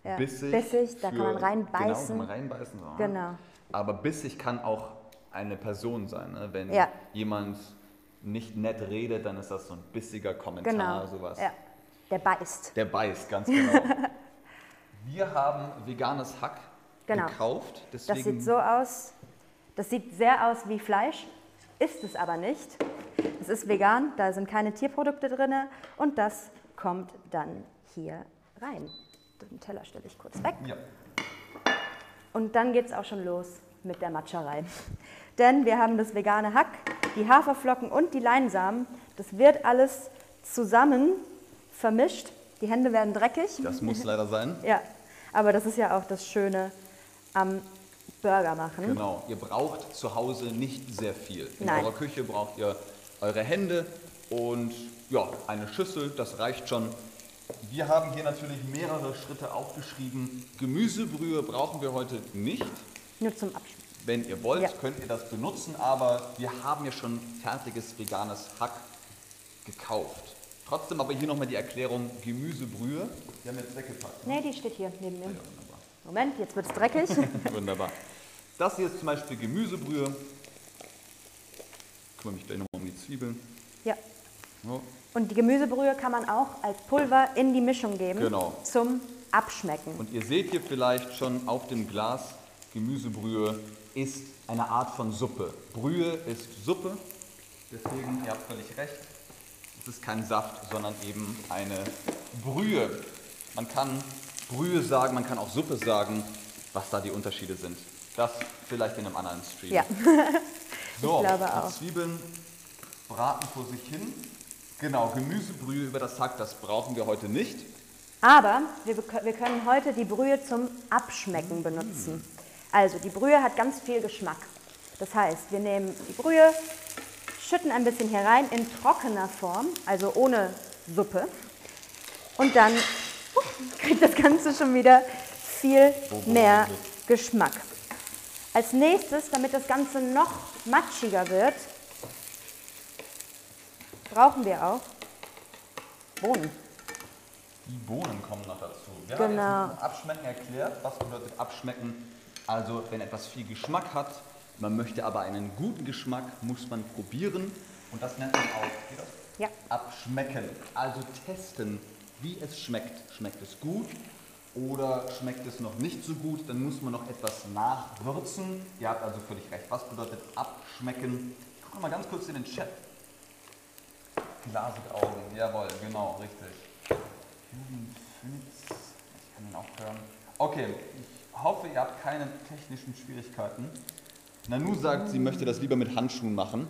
Ja. 0.04 0.16
bissig. 0.16 0.52
Bissig, 0.52 1.00
da 1.02 1.10
kann 1.10 1.18
man 1.20 1.38
reinbeißen. 1.38 1.86
Genau, 1.88 2.08
kann 2.08 2.18
man 2.18 2.28
reinbeißen. 2.28 2.80
So. 2.80 2.86
Genau. 2.98 3.30
Aber 3.72 3.94
bissig 3.94 4.38
kann 4.40 4.60
auch 4.60 4.90
eine 5.32 5.58
Person 5.58 6.08
sein. 6.08 6.34
Ne? 6.34 6.50
Wenn 6.52 6.72
Ja. 6.74 6.88
jemand 7.14 7.58
nicht 8.22 8.56
nett 8.58 8.82
redet, 8.82 9.26
dann 9.26 9.38
ist 9.38 9.50
das 9.52 9.68
so 9.68 9.74
ein 9.76 9.84
bissiger 9.94 10.34
Kommentar, 10.34 10.74
Genau. 10.74 11.06
sowas. 11.06 11.40
Ja. 11.40 11.52
Der 12.10 12.18
beißt. 12.20 12.76
Der 12.76 12.86
beißt, 12.86 13.30
ganz 13.30 13.48
genau. 13.48 13.72
Wir 15.06 15.34
haben 15.34 15.72
veganes 15.86 16.36
Hack 16.42 16.60
Genau. 17.08 17.26
gekauft. 17.28 17.82
Das 17.92 18.06
Deswegen 18.08 18.24
sieht 18.40 18.44
so 18.44 18.58
aus. 18.58 19.14
Das 19.76 19.90
sieht 19.90 20.16
sehr 20.18 20.48
aus 20.50 20.68
wie 20.68 20.80
Fleisch, 20.80 21.26
ist 21.80 22.04
es 22.04 22.16
aber 22.16 22.38
nicht. 22.38 22.78
Es 23.40 23.48
ist 23.50 23.68
vegan, 23.68 24.12
da 24.18 24.34
sind 24.34 24.48
keine 24.50 24.74
Tierprodukte 24.74 25.30
drin 25.30 25.54
und 25.98 26.18
das 26.18 26.50
kommt 26.80 27.12
dann 27.32 27.64
hier 27.94 28.26
rein. 28.62 28.90
Den 29.42 29.60
Teller 29.60 29.84
stelle 29.86 30.06
ich 30.06 30.18
kurz 30.18 30.42
weg. 30.44 30.56
Ja. 30.66 30.76
Und 32.34 32.56
dann 32.56 32.74
geht 32.74 32.88
es 32.88 32.94
auch 32.94 33.06
schon 33.06 33.24
los 33.24 33.48
mit 33.84 34.02
der 34.02 34.10
Matscherei. 34.10 34.64
Denn 35.38 35.66
wir 35.66 35.78
haben 35.78 35.98
das 35.98 36.14
vegane 36.14 36.54
Hack, 36.54 36.68
die 37.16 37.28
Haferflocken 37.28 37.90
und 37.90 38.14
die 38.14 38.20
Leinsamen. 38.20 38.86
Das 39.16 39.38
wird 39.38 39.66
alles 39.66 40.10
zusammen 40.44 41.12
vermischt. 41.72 42.32
Die 42.62 42.68
Hände 42.68 42.92
werden 42.92 43.14
dreckig. 43.14 43.62
Das 43.64 43.82
muss 43.82 44.04
leider 44.04 44.28
sein. 44.28 44.58
Ja, 44.64 44.82
aber 45.32 45.54
das 45.54 45.66
ist 45.66 45.78
ja 45.78 45.98
auch 45.98 46.06
das 46.06 46.26
Schöne 46.26 46.72
am 47.34 47.62
Burger 48.22 48.56
machen. 48.56 48.88
Genau. 48.88 49.24
Ihr 49.28 49.38
braucht 49.38 49.96
zu 49.96 50.14
Hause 50.16 50.46
nicht 50.46 50.94
sehr 50.94 51.14
viel. 51.14 51.50
In 51.60 51.68
Nein. 51.68 51.86
eurer 51.86 51.94
Küche 51.94 52.24
braucht 52.24 52.58
ihr 52.58 52.76
eure 53.22 53.44
Hände 53.44 53.86
und 54.30 54.74
ja, 55.10 55.30
eine 55.48 55.68
Schüssel, 55.68 56.10
das 56.16 56.40
reicht 56.40 56.70
schon. 56.70 56.90
Wir 57.72 57.88
haben 57.88 58.14
hier 58.14 58.24
natürlich 58.24 58.64
mehrere 58.72 59.16
Schritte 59.16 59.54
aufgeschrieben. 59.54 60.46
Gemüsebrühe 60.60 61.42
brauchen 61.42 61.82
wir 61.82 61.94
heute 61.94 62.22
nicht. 62.34 62.66
Nur 63.20 63.36
zum 63.36 63.50
Abschmecken. 63.56 63.76
Wenn 64.06 64.28
ihr 64.28 64.42
wollt, 64.44 64.62
Ja. 64.62 64.70
könnt 64.70 65.00
ihr 65.00 65.08
das 65.08 65.30
benutzen, 65.30 65.76
aber 65.78 66.30
wir 66.38 66.52
haben 66.64 66.86
ja 66.86 66.92
schon 66.92 67.20
fertiges 67.42 67.98
veganes 67.98 68.46
Hack 68.60 68.74
gekauft. 69.66 70.36
Trotzdem 70.68 71.02
aber 71.02 71.14
hier 71.14 71.28
nochmal 71.28 71.48
die 71.48 71.56
Erklärung 71.56 72.10
Gemüsebrühe. 72.24 73.10
Die 73.44 73.48
haben 73.50 73.58
wir 73.58 73.64
jetzt 73.64 73.76
weggepackt. 73.76 74.28
ne? 74.28 74.36
Nee, 74.36 74.52
die 74.52 74.58
steht 74.58 74.76
hier 74.76 74.92
neben 75.02 75.18
mir. 75.20 75.26
Ja, 75.26 75.32
wunderbar. 75.32 75.80
Moment, 76.06 76.40
jetzt 76.40 76.56
wird 76.56 76.66
es 76.68 76.72
dreckig. 76.74 77.10
Wunderbar. 77.54 77.92
Das 78.58 78.76
hier 78.76 78.86
ist 78.88 78.98
zum 79.00 79.08
Beispiel 79.08 79.38
Gemüsebrühe. 79.38 80.14
Ich 82.12 82.18
kümmere 82.22 82.36
mich 82.38 82.46
gleich 82.48 82.60
nochmal 82.60 82.82
um 82.82 82.86
die 82.86 82.96
Zwiebeln. 82.96 83.40
ja. 83.84 83.96
So. 84.64 84.82
Und 85.14 85.32
die 85.32 85.36
Gemüsebrühe 85.36 85.96
kann 85.96 86.12
man 86.12 86.30
auch 86.30 86.64
als 86.64 86.78
Pulver 86.88 87.30
in 87.36 87.54
die 87.54 87.62
Mischung 87.62 87.98
geben. 87.98 88.20
Genau. 88.20 88.56
Zum 88.64 89.02
Abschmecken. 89.32 89.96
Und 89.98 90.12
ihr 90.12 90.24
seht 90.24 90.52
hier 90.52 90.62
vielleicht 90.62 91.16
schon 91.16 91.48
auf 91.48 91.68
dem 91.68 91.88
Glas, 91.88 92.22
Gemüsebrühe 92.74 93.60
ist 93.96 94.24
eine 94.48 94.70
Art 94.70 94.96
von 94.96 95.12
Suppe. 95.12 95.54
Brühe 95.74 96.14
ist 96.26 96.66
Suppe, 96.66 96.98
deswegen, 97.72 98.24
ihr 98.24 98.32
habt 98.32 98.48
völlig 98.48 98.78
recht, 98.78 98.94
es 99.82 99.88
ist 99.88 100.02
kein 100.02 100.26
Saft, 100.26 100.72
sondern 100.72 100.94
eben 101.08 101.38
eine 101.50 101.84
Brühe. 102.44 102.90
Man 103.56 103.68
kann 103.68 104.04
Brühe 104.50 104.82
sagen, 104.82 105.16
man 105.16 105.26
kann 105.26 105.38
auch 105.38 105.50
Suppe 105.50 105.78
sagen, 105.78 106.24
was 106.74 106.90
da 106.90 107.00
die 107.02 107.12
Unterschiede 107.12 107.56
sind. 107.56 107.78
Das 108.16 108.32
vielleicht 108.68 108.98
in 108.98 109.06
einem 109.06 109.16
anderen 109.16 109.42
Stream. 109.44 109.74
Ja. 109.74 109.86
So, 111.02 111.22
glaube 111.22 111.46
die 111.46 111.54
auch. 111.54 111.72
Zwiebeln 111.72 112.20
braten 113.08 113.48
vor 113.54 113.66
sich 113.68 113.80
hin. 113.90 114.14
Genau, 114.82 115.12
Gemüsebrühe 115.14 115.88
über 115.88 116.00
das 116.00 116.18
Hack, 116.22 116.38
das 116.38 116.54
brauchen 116.54 116.96
wir 116.96 117.06
heute 117.06 117.28
nicht. 117.28 117.66
Aber 118.22 118.62
wir, 118.86 118.96
wir 118.96 119.34
können 119.34 119.66
heute 119.66 119.92
die 119.92 120.06
Brühe 120.06 120.40
zum 120.42 120.70
Abschmecken 120.90 121.64
benutzen. 121.64 122.24
Also 122.72 122.98
die 122.98 123.10
Brühe 123.10 123.44
hat 123.44 123.58
ganz 123.58 123.82
viel 123.82 124.00
Geschmack. 124.00 124.38
Das 124.98 125.14
heißt, 125.14 125.52
wir 125.52 125.60
nehmen 125.60 125.94
die 126.08 126.14
Brühe, 126.14 126.54
schütten 127.42 127.72
ein 127.72 127.84
bisschen 127.84 128.08
hier 128.08 128.22
rein 128.22 128.48
in 128.52 128.68
trockener 128.82 129.28
Form, 129.28 129.68
also 129.86 130.14
ohne 130.16 130.54
Suppe. 130.96 131.28
Und 132.38 132.56
dann 132.56 132.72
uh, 132.74 133.42
kriegt 133.80 134.02
das 134.02 134.16
Ganze 134.16 134.54
schon 134.54 134.74
wieder 134.74 135.02
viel 135.60 135.94
mehr 136.26 136.68
Geschmack. 137.06 137.52
Als 138.54 138.72
nächstes, 138.72 139.30
damit 139.30 139.54
das 139.54 139.68
Ganze 139.68 140.00
noch 140.00 140.32
matschiger 140.64 141.28
wird, 141.28 141.56
brauchen 144.20 144.44
wir 144.44 144.62
auch 144.62 144.82
Bohnen. 146.20 146.52
Die 147.68 147.78
Bohnen 147.88 148.22
kommen 148.28 148.42
noch 148.46 148.60
dazu. 148.60 148.92
Wir 149.08 149.16
Genau. 149.16 149.42
haben 149.42 149.72
jetzt 149.72 149.82
Abschmecken 149.82 150.26
erklärt. 150.26 150.84
Was 150.84 151.00
bedeutet 151.00 151.40
Abschmecken? 151.40 152.12
Also, 152.46 152.84
wenn 152.90 153.00
etwas 153.00 153.28
viel 153.28 153.46
Geschmack 153.46 153.94
hat, 153.94 154.12
man 154.58 154.76
möchte 154.76 155.06
aber 155.06 155.22
einen 155.22 155.56
guten 155.56 155.86
Geschmack, 155.86 156.26
muss 156.42 156.70
man 156.70 156.84
probieren. 156.96 157.50
Und 157.94 158.04
das 158.04 158.18
nennt 158.18 158.34
man 158.34 158.42
auch 158.42 158.90
geht 158.90 159.00
das? 159.00 159.08
Ja. 159.38 159.48
Abschmecken. 159.70 160.50
Also 160.74 161.00
testen, 161.26 161.80
wie 162.20 162.38
es 162.42 162.60
schmeckt. 162.60 163.14
Schmeckt 163.14 163.42
es 163.42 163.58
gut 163.62 163.88
oder 164.54 165.06
schmeckt 165.18 165.48
es 165.48 165.62
noch 165.62 165.76
nicht 165.76 166.04
so 166.04 166.14
gut? 166.16 166.50
Dann 166.50 166.62
muss 166.62 166.82
man 166.82 166.92
noch 166.92 167.10
etwas 167.10 167.46
nachwürzen. 167.54 168.66
Ihr 168.82 168.90
habt 168.90 169.02
also 169.02 169.22
völlig 169.22 169.50
recht. 169.50 169.64
Was 169.70 169.88
bedeutet 169.88 170.20
abschmecken? 170.36 171.38
Ich 171.58 171.64
gucke 171.66 171.82
mal 171.82 171.90
ganz 171.90 172.10
kurz 172.10 172.28
in 172.28 172.34
den 172.34 172.44
Chat. 172.44 172.68
Glasige 174.52 174.96
Augen, 174.96 175.22
jawohl, 175.36 175.68
genau, 175.86 176.18
richtig. 176.22 176.48
Phoenix, 176.88 178.46
ich 178.70 179.36
kann 179.36 179.48
ihn 179.50 179.56
auch 179.56 179.84
hören. 179.86 179.98
Okay, 180.38 180.68
ich 181.00 181.44
hoffe, 181.44 181.68
ihr 181.74 181.80
habt 181.80 182.02
keine 182.04 182.28
technischen 182.48 182.94
Schwierigkeiten. 182.96 183.70
Nanu 184.48 184.74
sagt, 184.76 185.10
sie 185.10 185.20
möchte 185.20 185.46
das 185.46 185.60
lieber 185.60 185.76
mit 185.76 185.96
Handschuhen 185.96 186.34
machen. 186.36 186.68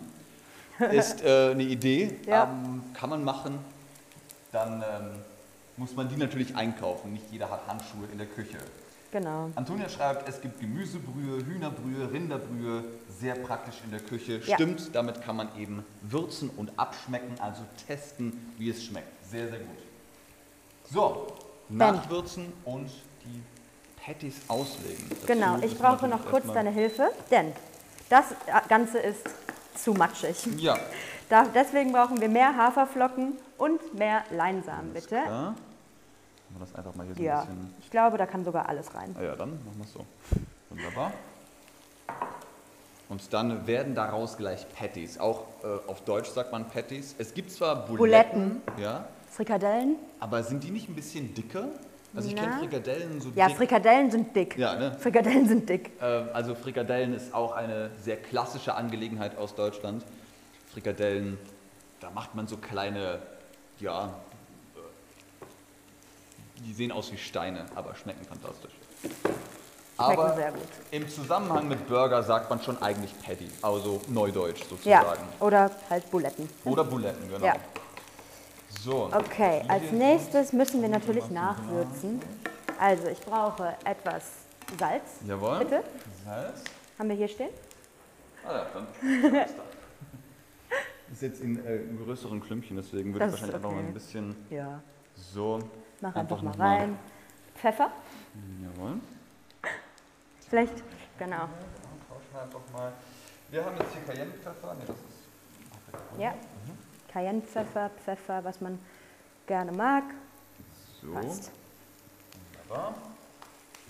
Ist 0.90 1.22
äh, 1.22 1.50
eine 1.52 1.62
Idee, 1.62 2.18
Ja. 2.26 2.44
ähm, 2.44 2.82
kann 2.94 3.10
man 3.10 3.22
machen. 3.24 3.58
Dann 4.52 4.82
ähm, 4.82 5.10
muss 5.76 5.94
man 5.94 6.08
die 6.08 6.16
natürlich 6.16 6.54
einkaufen. 6.56 7.12
Nicht 7.12 7.26
jeder 7.30 7.50
hat 7.50 7.66
Handschuhe 7.66 8.06
in 8.10 8.18
der 8.18 8.26
Küche. 8.26 8.58
Genau. 9.12 9.50
Antonia 9.56 9.88
schreibt, 9.88 10.28
es 10.28 10.40
gibt 10.40 10.60
Gemüsebrühe, 10.60 11.44
Hühnerbrühe, 11.44 12.10
Rinderbrühe, 12.12 12.84
sehr 13.20 13.34
praktisch 13.34 13.76
in 13.84 13.90
der 13.90 14.00
Küche. 14.00 14.40
Ja. 14.46 14.54
Stimmt, 14.54 14.94
damit 14.94 15.20
kann 15.22 15.36
man 15.36 15.48
eben 15.58 15.84
würzen 16.02 16.50
und 16.50 16.72
abschmecken, 16.78 17.38
also 17.40 17.62
testen, 17.86 18.52
wie 18.58 18.70
es 18.70 18.82
schmeckt. 18.84 19.24
Sehr, 19.30 19.48
sehr 19.48 19.58
gut. 19.58 19.78
So, 20.90 21.26
nachwürzen 21.68 22.52
und 22.64 22.90
die 23.24 23.42
Patties 24.02 24.36
auslegen. 24.48 25.04
Dazu 25.10 25.26
Genau, 25.26 25.58
ich 25.60 25.76
brauche 25.78 26.08
noch 26.08 26.24
kurz 26.26 26.46
deine 26.52 26.70
Hilfe, 26.70 27.10
denn 27.30 27.52
das 28.08 28.24
Ganze 28.68 28.98
ist 28.98 29.28
zu 29.74 29.92
matschig. 29.94 30.36
Ja, 30.58 30.78
Da, 31.28 31.44
deswegen 31.44 31.92
brauchen 31.92 32.20
wir 32.20 32.28
mehr 32.28 32.56
Haferflocken 32.56 33.34
und 33.56 33.94
mehr 33.94 34.24
Leinsamen, 34.32 34.92
bitte. 34.92 35.08
klar. 35.08 35.24
Machen 35.52 35.56
wir 36.58 36.60
das 36.66 36.74
einfach 36.74 36.94
mal 36.96 37.06
hier 37.06 37.14
so 37.14 37.22
Ja, 37.22 37.40
ein 37.42 37.46
bisschen. 37.46 37.74
ich 37.80 37.90
glaube, 37.90 38.18
da 38.18 38.26
kann 38.26 38.44
sogar 38.44 38.68
alles 38.68 38.92
rein. 38.94 39.14
Ah 39.16 39.22
ja, 39.22 39.36
dann 39.36 39.50
machen 39.64 39.76
wir 39.76 39.84
es 39.84 39.92
so. 39.92 40.04
Wunderbar. 40.70 41.12
Und 43.10 43.32
dann 43.32 43.66
werden 43.66 43.96
daraus 43.96 44.36
gleich 44.36 44.66
Patties. 44.72 45.18
Auch 45.18 45.42
äh, 45.64 45.88
auf 45.90 46.02
Deutsch 46.04 46.30
sagt 46.30 46.52
man 46.52 46.68
Patties. 46.68 47.16
Es 47.18 47.34
gibt 47.34 47.50
zwar 47.50 47.84
Buletten, 47.84 48.62
ja, 48.78 49.08
Frikadellen? 49.28 49.96
aber 50.20 50.44
sind 50.44 50.62
die 50.62 50.70
nicht 50.70 50.88
ein 50.88 50.94
bisschen 50.94 51.34
dicker? 51.34 51.68
Also 52.14 52.28
ich 52.28 52.36
kenne 52.36 52.58
Frikadellen 52.58 53.20
so 53.20 53.30
Ja, 53.34 53.48
dick. 53.48 53.56
Frikadellen 53.56 54.10
sind 54.12 54.34
dick. 54.34 54.56
Ja, 54.56 54.76
ne? 54.76 54.96
Frikadellen 54.98 55.48
sind 55.48 55.68
dick. 55.68 55.90
Ähm, 56.00 56.28
also 56.32 56.54
Frikadellen 56.54 57.14
ist 57.14 57.34
auch 57.34 57.52
eine 57.52 57.90
sehr 58.00 58.16
klassische 58.16 58.74
Angelegenheit 58.74 59.36
aus 59.36 59.56
Deutschland. 59.56 60.04
Frikadellen, 60.72 61.36
da 61.98 62.10
macht 62.10 62.36
man 62.36 62.46
so 62.46 62.56
kleine, 62.56 63.18
ja, 63.80 64.06
äh, 64.76 64.80
die 66.64 66.72
sehen 66.72 66.92
aus 66.92 67.12
wie 67.12 67.18
Steine, 67.18 67.66
aber 67.74 67.96
schmecken 67.96 68.24
fantastisch. 68.24 68.72
Aber 70.00 70.34
sehr 70.34 70.50
gut. 70.52 70.62
im 70.90 71.08
Zusammenhang 71.08 71.68
mit 71.68 71.86
Burger 71.86 72.22
sagt 72.22 72.48
man 72.50 72.60
schon 72.62 72.80
eigentlich 72.82 73.14
Patty, 73.22 73.48
also 73.62 74.00
Neudeutsch 74.08 74.60
Ja, 74.84 75.00
sozusagen. 75.02 75.28
oder 75.40 75.70
halt 75.88 76.10
Buletten. 76.10 76.48
Oder 76.64 76.84
Buletten, 76.84 77.28
genau. 77.30 77.44
Ja. 77.46 77.54
So. 78.82 79.10
Okay, 79.12 79.62
als 79.68 79.90
nächstes 79.92 80.52
müssen 80.52 80.80
wir 80.80 80.88
natürlich 80.88 81.28
nachwürzen. 81.30 82.20
Also 82.78 83.08
ich 83.08 83.20
brauche 83.20 83.74
etwas 83.84 84.24
Salz. 84.78 85.02
Jawohl. 85.26 85.58
Bitte. 85.58 85.82
Salz. 86.24 86.62
Haben 86.98 87.08
wir 87.10 87.16
hier 87.16 87.28
stehen? 87.28 87.50
Ah 88.46 88.52
ja, 88.52 88.66
dann. 88.72 89.34
ist 89.34 89.54
da. 89.56 89.62
Ist 91.12 91.22
jetzt 91.22 91.40
in 91.40 91.58
äh, 91.66 91.80
größeren 92.04 92.40
Klümpchen, 92.40 92.76
deswegen 92.76 93.12
würde 93.12 93.26
ich 93.26 93.32
wahrscheinlich 93.32 93.56
einfach 93.56 93.70
mal 93.70 93.78
okay. 93.78 93.86
ein 93.88 93.92
bisschen 93.94 94.36
Ja. 94.48 94.80
so. 95.16 95.58
Mach 96.00 96.14
einfach, 96.14 96.40
mal 96.40 96.50
noch 96.50 96.56
mal- 96.56 96.76
rein. 96.78 96.98
Pfeffer? 97.56 97.90
Jawohl. 98.62 99.00
Vielleicht? 100.50 100.82
Genau. 101.16 101.48
Wir 103.50 103.64
haben 103.64 103.76
jetzt 103.78 103.92
hier 103.92 104.02
Cayennepfeffer. 104.02 104.74
Nee, 104.74 104.84
das 104.84 104.96
ist. 104.96 106.20
Ja. 106.20 106.34
Cayennepfeffer, 107.12 107.90
Pfeffer, 108.04 108.44
was 108.44 108.60
man 108.60 108.80
gerne 109.46 109.70
mag. 109.70 110.02
So. 111.00 111.12
Passt. 111.12 111.52
Wunderbar. 112.68 112.94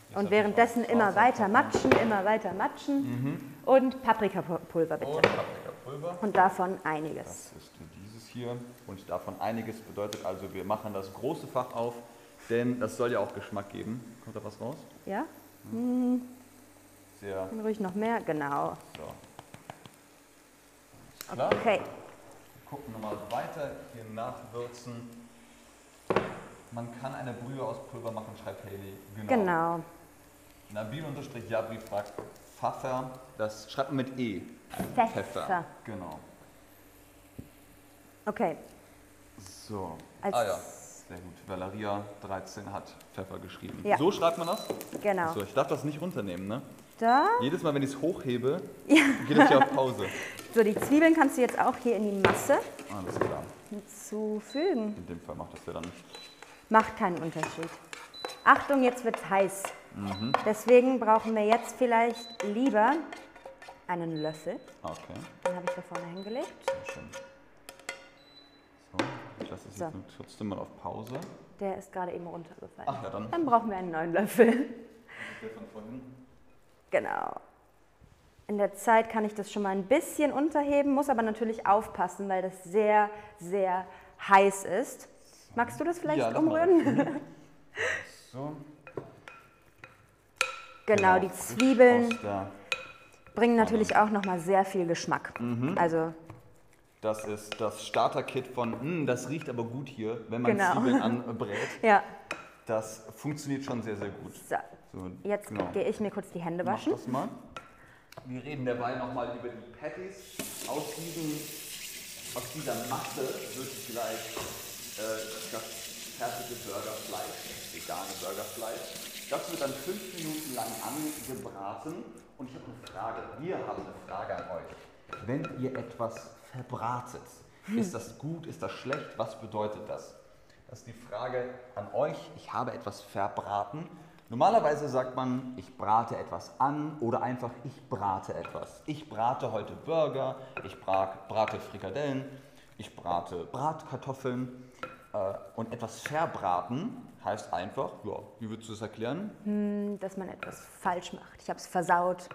Jetzt 0.09 0.19
Und 0.19 0.31
währenddessen 0.31 0.85
immer 0.85 1.15
weiter 1.15 1.49
matschen, 1.49 1.93
immer 1.93 2.25
weiter 2.27 2.53
matschen. 2.53 3.55
Und 3.65 4.03
Paprikapulver 4.03 4.99
bitte. 4.99 5.11
Und 5.11 5.23
Paprikapulver. 5.23 6.23
Und 6.23 6.37
davon 6.37 6.77
einiges. 6.85 7.25
Das 7.25 7.63
ist 7.63 7.71
dieses 8.05 8.29
hier. 8.29 8.57
Und 8.87 9.09
davon 9.09 9.41
einiges 9.41 9.81
bedeutet 9.81 10.27
also, 10.27 10.53
wir 10.53 10.65
machen 10.65 10.93
das 10.93 11.11
große 11.15 11.47
Fach 11.47 11.73
auf, 11.73 11.95
denn 12.51 12.81
das 12.81 12.99
soll 12.99 13.13
ja 13.13 13.21
auch 13.21 13.33
Geschmack 13.33 13.71
geben. 13.71 14.05
Kommt 14.25 14.37
da 14.37 14.45
was 14.45 14.61
raus? 14.61 14.77
Ja? 15.07 15.25
Sehr. 17.21 17.47
Dann 17.47 17.61
ruhig 17.61 17.81
noch 17.81 17.95
mehr. 17.95 18.21
Genau. 18.21 18.77
So. 18.97 19.13
Klar. 21.35 21.51
Okay. 21.53 21.81
Gucken 22.69 22.93
nochmal 22.93 23.17
weiter, 23.31 23.73
hier 23.93 24.05
nachwürzen. 24.15 25.09
Man 26.73 26.89
kann 27.01 27.15
eine 27.15 27.33
Brühe 27.33 27.63
aus 27.63 27.77
Pulver 27.91 28.13
machen, 28.13 28.33
schreibt 28.43 28.65
Haley. 28.65 28.95
Genau. 29.27 29.81
Nabil-Jabri 30.71 31.81
fragt 31.81 32.13
Pfeffer, 32.59 33.11
das 33.37 33.71
schreibt 33.73 33.91
man 33.91 33.97
mit 34.07 34.19
E. 34.19 34.43
Pfeffer. 34.95 35.65
Genau. 35.85 36.21
Okay. 38.25 38.57
So. 39.39 39.97
Als- 40.23 40.35
ah 40.37 40.45
ja, 40.45 40.59
sehr 41.09 41.19
gut. 41.19 41.35
Valeria 41.49 42.05
13 42.23 42.73
hat 42.73 42.95
Pfeffer 43.15 43.39
geschrieben. 43.41 43.81
Ja. 43.85 43.97
So 43.99 44.13
schreibt 44.13 44.39
man 44.39 44.47
das? 44.47 44.65
Genau. 45.03 45.33
So, 45.33 45.43
ich 45.43 45.53
darf 45.55 45.67
das 45.67 45.83
nicht 45.83 46.01
runternehmen, 46.01 46.47
ne? 46.47 46.63
Da. 47.01 47.27
Jedes 47.41 47.63
Mal, 47.63 47.73
wenn 47.75 47.83
ich 47.83 47.91
es 47.91 48.01
hochhebe, 48.01 48.61
geht 48.87 49.39
es 49.39 49.51
ja 49.51 49.59
auf 49.59 49.71
Pause. 49.75 50.07
So, 50.53 50.65
die 50.65 50.75
Zwiebeln 50.75 51.15
kannst 51.15 51.37
du 51.37 51.43
jetzt 51.43 51.57
auch 51.61 51.77
hier 51.77 51.95
in 51.95 52.03
die 52.11 52.29
Masse 52.29 52.59
Alles 52.93 53.15
klar. 53.21 53.45
hinzufügen. 53.71 54.97
In 54.97 55.07
dem 55.07 55.21
Fall 55.21 55.37
macht 55.37 55.53
das 55.53 55.65
ja 55.65 55.75
dann. 55.75 55.85
Macht 56.71 56.97
keinen 56.97 57.19
Unterschied. 57.23 57.69
Achtung, 58.43 58.83
jetzt 58.83 59.05
wird 59.05 59.31
heiß. 59.31 59.63
Mhm. 59.95 60.33
Deswegen 60.45 60.99
brauchen 60.99 61.37
wir 61.37 61.45
jetzt 61.47 61.77
vielleicht 61.79 62.43
lieber 62.43 62.95
einen 63.87 64.17
Löffel. 64.21 64.57
Okay, 64.83 64.99
Den 65.47 65.55
habe 65.55 65.67
ich 65.69 65.75
da 65.77 65.83
vorne 65.83 66.07
hingelegt. 66.15 66.53
sehr 66.67 66.95
schön. 66.95 67.05
So, 68.91 68.99
ich 69.45 69.51
lasse 69.51 69.69
das 69.69 69.79
So. 69.79 69.85
jetzt 69.85 70.17
trotzdem 70.17 70.49
mal 70.49 70.59
auf 70.59 70.77
Pause. 70.83 71.15
Der 71.61 71.79
ist 71.79 71.93
gerade 71.93 72.11
eben 72.11 72.27
runtergefallen. 72.27 72.89
Ach 72.89 73.03
ja, 73.05 73.11
dann. 73.11 73.31
Dann 73.31 73.47
brauchen 73.47 73.71
wir 73.71 73.77
einen 73.77 73.93
neuen 73.93 74.13
Löffel. 74.13 74.47
Der 75.41 75.51
von 75.51 75.63
vorhin. 75.73 76.03
Genau. 76.91 77.41
In 78.49 78.59
der 78.59 78.75
Zeit 78.75 79.11
kann 79.11 79.25
ich 79.25 79.35
das 79.35 79.53
schon 79.53 79.63
mal 79.63 79.71
ein 79.71 79.85
bisschen 79.85 80.33
unterheben, 80.33 80.93
muss 80.93 81.09
aber 81.09 81.23
natürlich 81.23 81.67
aufpassen, 81.67 82.29
weil 82.29 82.43
das 82.43 82.65
sehr, 82.65 83.09
sehr 83.39 83.87
heiß 84.29 84.65
ist. 84.65 85.09
Magst 85.55 85.79
du 85.81 85.85
das 85.85 85.99
vielleicht 86.01 86.19
Ja, 86.33 86.37
umrühren? 86.39 87.21
So. 88.33 88.57
genau, 90.87 91.19
die 91.19 91.29
frisch 91.29 91.57
Zwiebeln 91.59 92.09
bringen 93.35 93.57
natürlich 93.57 93.97
auch 93.97 94.11
noch 94.11 94.25
mal 94.25 94.39
sehr 94.39 94.65
viel 94.65 94.87
Geschmack. 94.87 95.33
Mhm. 95.41 95.77
Also 95.79 96.13
Das 97.01 97.25
ist 97.27 97.61
das 97.61 97.87
Starter-Kit 97.87 98.47
von, 98.49 98.79
"Hm, 98.79 99.07
das 99.07 99.31
riecht 99.31 99.49
aber 99.49 99.65
gut 99.65 99.89
hier, 99.89 100.21
wenn 100.29 100.43
man 100.43 100.53
Genau. 100.59 100.75
Zwiebeln 100.75 101.01
anbrät. 101.03 101.57
ja, 101.83 102.03
Das 102.71 103.03
funktioniert 103.17 103.65
schon 103.65 103.83
sehr, 103.83 103.97
sehr 103.97 104.11
gut. 104.11 104.33
so. 104.33 104.55
So, 104.93 105.11
Jetzt 105.25 105.49
genau. 105.49 105.73
gehe 105.73 105.89
ich 105.89 105.99
mir 105.99 106.13
kurz 106.13 106.31
die 106.31 106.39
Hände 106.39 106.63
Mach 106.63 106.75
waschen. 106.75 106.93
das 106.93 107.09
mal. 107.09 107.29
Wir 108.27 108.45
reden 108.45 108.65
dabei 108.65 108.95
nochmal 108.95 109.37
über 109.37 109.49
die 109.49 109.73
Patties. 109.73 110.37
Aus, 110.69 110.95
diesen, 110.95 111.33
aus 112.37 112.45
dieser 112.55 112.75
Masse 112.87 113.23
wird 113.23 113.89
gleich 113.91 114.37
äh, 114.99 115.03
das 115.51 115.63
fertige 116.17 116.55
Burgerfleisch, 116.65 117.43
das 117.49 117.75
vegane 117.75 118.13
Burgerfleisch. 118.23 119.29
Das 119.29 119.51
wird 119.51 119.63
dann 119.63 119.73
fünf 119.73 120.15
Minuten 120.15 120.55
lang 120.55 120.69
angebraten. 120.87 122.05
Und 122.39 122.51
ich 122.51 122.55
habe 122.55 122.67
eine 122.67 122.87
Frage. 122.87 123.23
Wir 123.41 123.59
haben 123.59 123.83
eine 123.83 123.95
Frage 124.07 124.37
an 124.37 124.59
euch. 124.59 125.27
Wenn 125.27 125.61
ihr 125.61 125.77
etwas 125.77 126.31
verbratet, 126.53 127.27
ist 127.77 127.93
das 127.93 128.17
gut, 128.17 128.47
ist 128.47 128.63
das 128.63 128.71
schlecht? 128.71 129.19
Was 129.19 129.41
bedeutet 129.41 129.89
das? 129.89 130.20
Das 130.71 130.79
ist 130.79 130.87
die 130.87 130.93
Frage 130.93 131.51
an 131.75 131.89
euch. 131.93 132.17
Ich 132.37 132.53
habe 132.53 132.73
etwas 132.73 133.01
verbraten. 133.01 133.89
Normalerweise 134.29 134.89
sagt 134.89 135.17
man, 135.17 135.55
ich 135.57 135.77
brate 135.77 136.17
etwas 136.17 136.53
an 136.61 136.97
oder 137.01 137.21
einfach, 137.23 137.51
ich 137.65 137.89
brate 137.89 138.33
etwas. 138.35 138.81
Ich 138.87 139.09
brate 139.11 139.51
heute 139.51 139.75
Burger, 139.75 140.37
ich 140.63 140.81
bra- 140.81 141.13
brate 141.27 141.59
Frikadellen, 141.59 142.25
ich 142.79 142.95
brate 142.95 143.45
Bratkartoffeln. 143.47 144.71
Äh, 145.13 145.33
und 145.57 145.73
etwas 145.73 146.03
verbraten 146.03 147.09
heißt 147.25 147.53
einfach, 147.53 147.91
ja, 148.05 148.21
wie 148.39 148.49
würdest 148.49 148.69
du 148.69 148.73
das 148.75 148.83
erklären? 148.83 149.99
Dass 150.01 150.17
man 150.17 150.29
etwas 150.29 150.61
falsch 150.79 151.13
macht. 151.13 151.43
Ich 151.43 151.51
habe 151.51 151.59
es 151.59 151.67
versaut. 151.67 152.29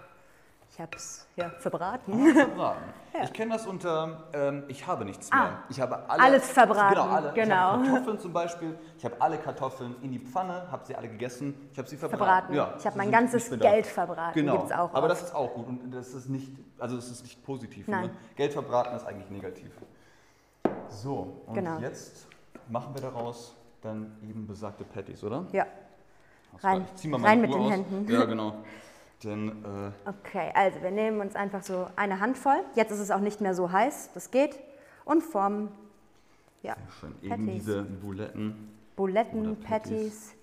Ich 0.76 0.82
habe 0.82 0.92
es 0.98 1.26
ja, 1.38 1.50
verbraten. 1.52 2.34
Verbraten. 2.34 2.84
Ich 3.24 3.32
kenne 3.32 3.54
das 3.54 3.66
unter, 3.66 4.26
ähm, 4.34 4.66
ich 4.68 4.86
habe 4.86 5.06
nichts 5.06 5.32
mehr. 5.32 5.40
Ah, 5.42 5.64
ich 5.70 5.80
habe 5.80 6.10
alle, 6.10 6.22
alles 6.22 6.50
verbraten, 6.52 6.96
Genau, 6.96 7.08
alle. 7.08 7.30
Ich 7.30 7.34
genau. 7.36 7.56
habe 7.56 7.86
Kartoffeln 7.86 8.20
zum 8.20 8.34
Beispiel. 8.34 8.78
Ich 8.98 9.06
habe 9.06 9.16
alle 9.22 9.38
Kartoffeln 9.38 9.96
in 10.02 10.12
die 10.12 10.20
Pfanne, 10.20 10.70
habe 10.70 10.86
sie 10.86 10.96
alle 10.98 11.08
gegessen. 11.08 11.70
Ich 11.72 11.78
habe 11.78 11.88
sie 11.88 11.96
verbraten. 11.96 12.20
Verbraten. 12.52 12.54
Ja, 12.54 12.74
Ich 12.78 12.86
habe 12.86 12.98
mein 12.98 13.12
ganzes. 13.12 13.50
Geld 13.58 13.88
verbraten. 13.88 14.34
Genau. 14.38 14.58
Gibt's 14.58 14.74
auch 14.74 14.94
Aber 14.94 15.04
oft. 15.04 15.12
das 15.12 15.22
ist 15.22 15.34
auch 15.34 15.54
gut 15.54 15.66
und 15.66 15.92
das 15.92 16.10
ist 16.14 16.28
nicht, 16.28 16.52
also 16.78 16.98
es 16.98 17.10
ist 17.10 17.24
nicht 17.24 17.42
positiv. 17.46 17.88
Nein. 17.88 18.08
Ne? 18.08 18.12
Geld 18.36 18.52
verbraten 18.52 18.94
ist 18.98 19.08
eigentlich 19.08 19.30
negativ. 19.30 19.72
So, 20.90 21.42
und 21.46 21.54
Genau. 21.54 21.80
jetzt 21.80 22.28
machen 22.68 22.94
wir 22.94 23.02
daraus 23.02 23.56
dann 23.82 24.18
eben 24.30 24.46
besagte 24.46 24.84
Patties, 24.84 25.24
oder? 25.24 25.46
Ja. 25.54 25.68
Rein, 26.62 26.86
rein 27.24 27.40
mit 27.40 27.54
den 27.54 27.62
aus. 27.62 27.72
Händen. 27.72 28.12
Ja, 28.12 28.26
genau. 28.26 28.56
Denn, 29.24 29.50
äh, 29.64 30.10
Okay, 30.10 30.52
also 30.54 30.82
wir 30.82 30.92
nehmen 30.92 31.22
uns 31.22 31.36
einfach 31.36 31.64
so 31.64 31.88
eine 31.96 32.20
Handvoll. 32.20 32.58
Jetzt 32.76 32.92
ist 32.92 33.00
es 33.00 33.12
auch 33.12 33.20
nicht 33.20 33.42
mehr 33.42 33.54
so 33.56 33.72
heiß, 33.72 34.12
das 34.14 34.32
geht. 34.32 34.60
Und 35.06 35.22
formen 35.24 35.70
ja, 36.64 36.76
schon 37.00 37.14
eben 37.22 37.30
Patties. 37.46 37.64
diese 37.64 37.84
Buletten. 37.84 38.72
Buletten, 38.96 39.56
Patties. 39.58 39.92
Patties. 39.92 40.36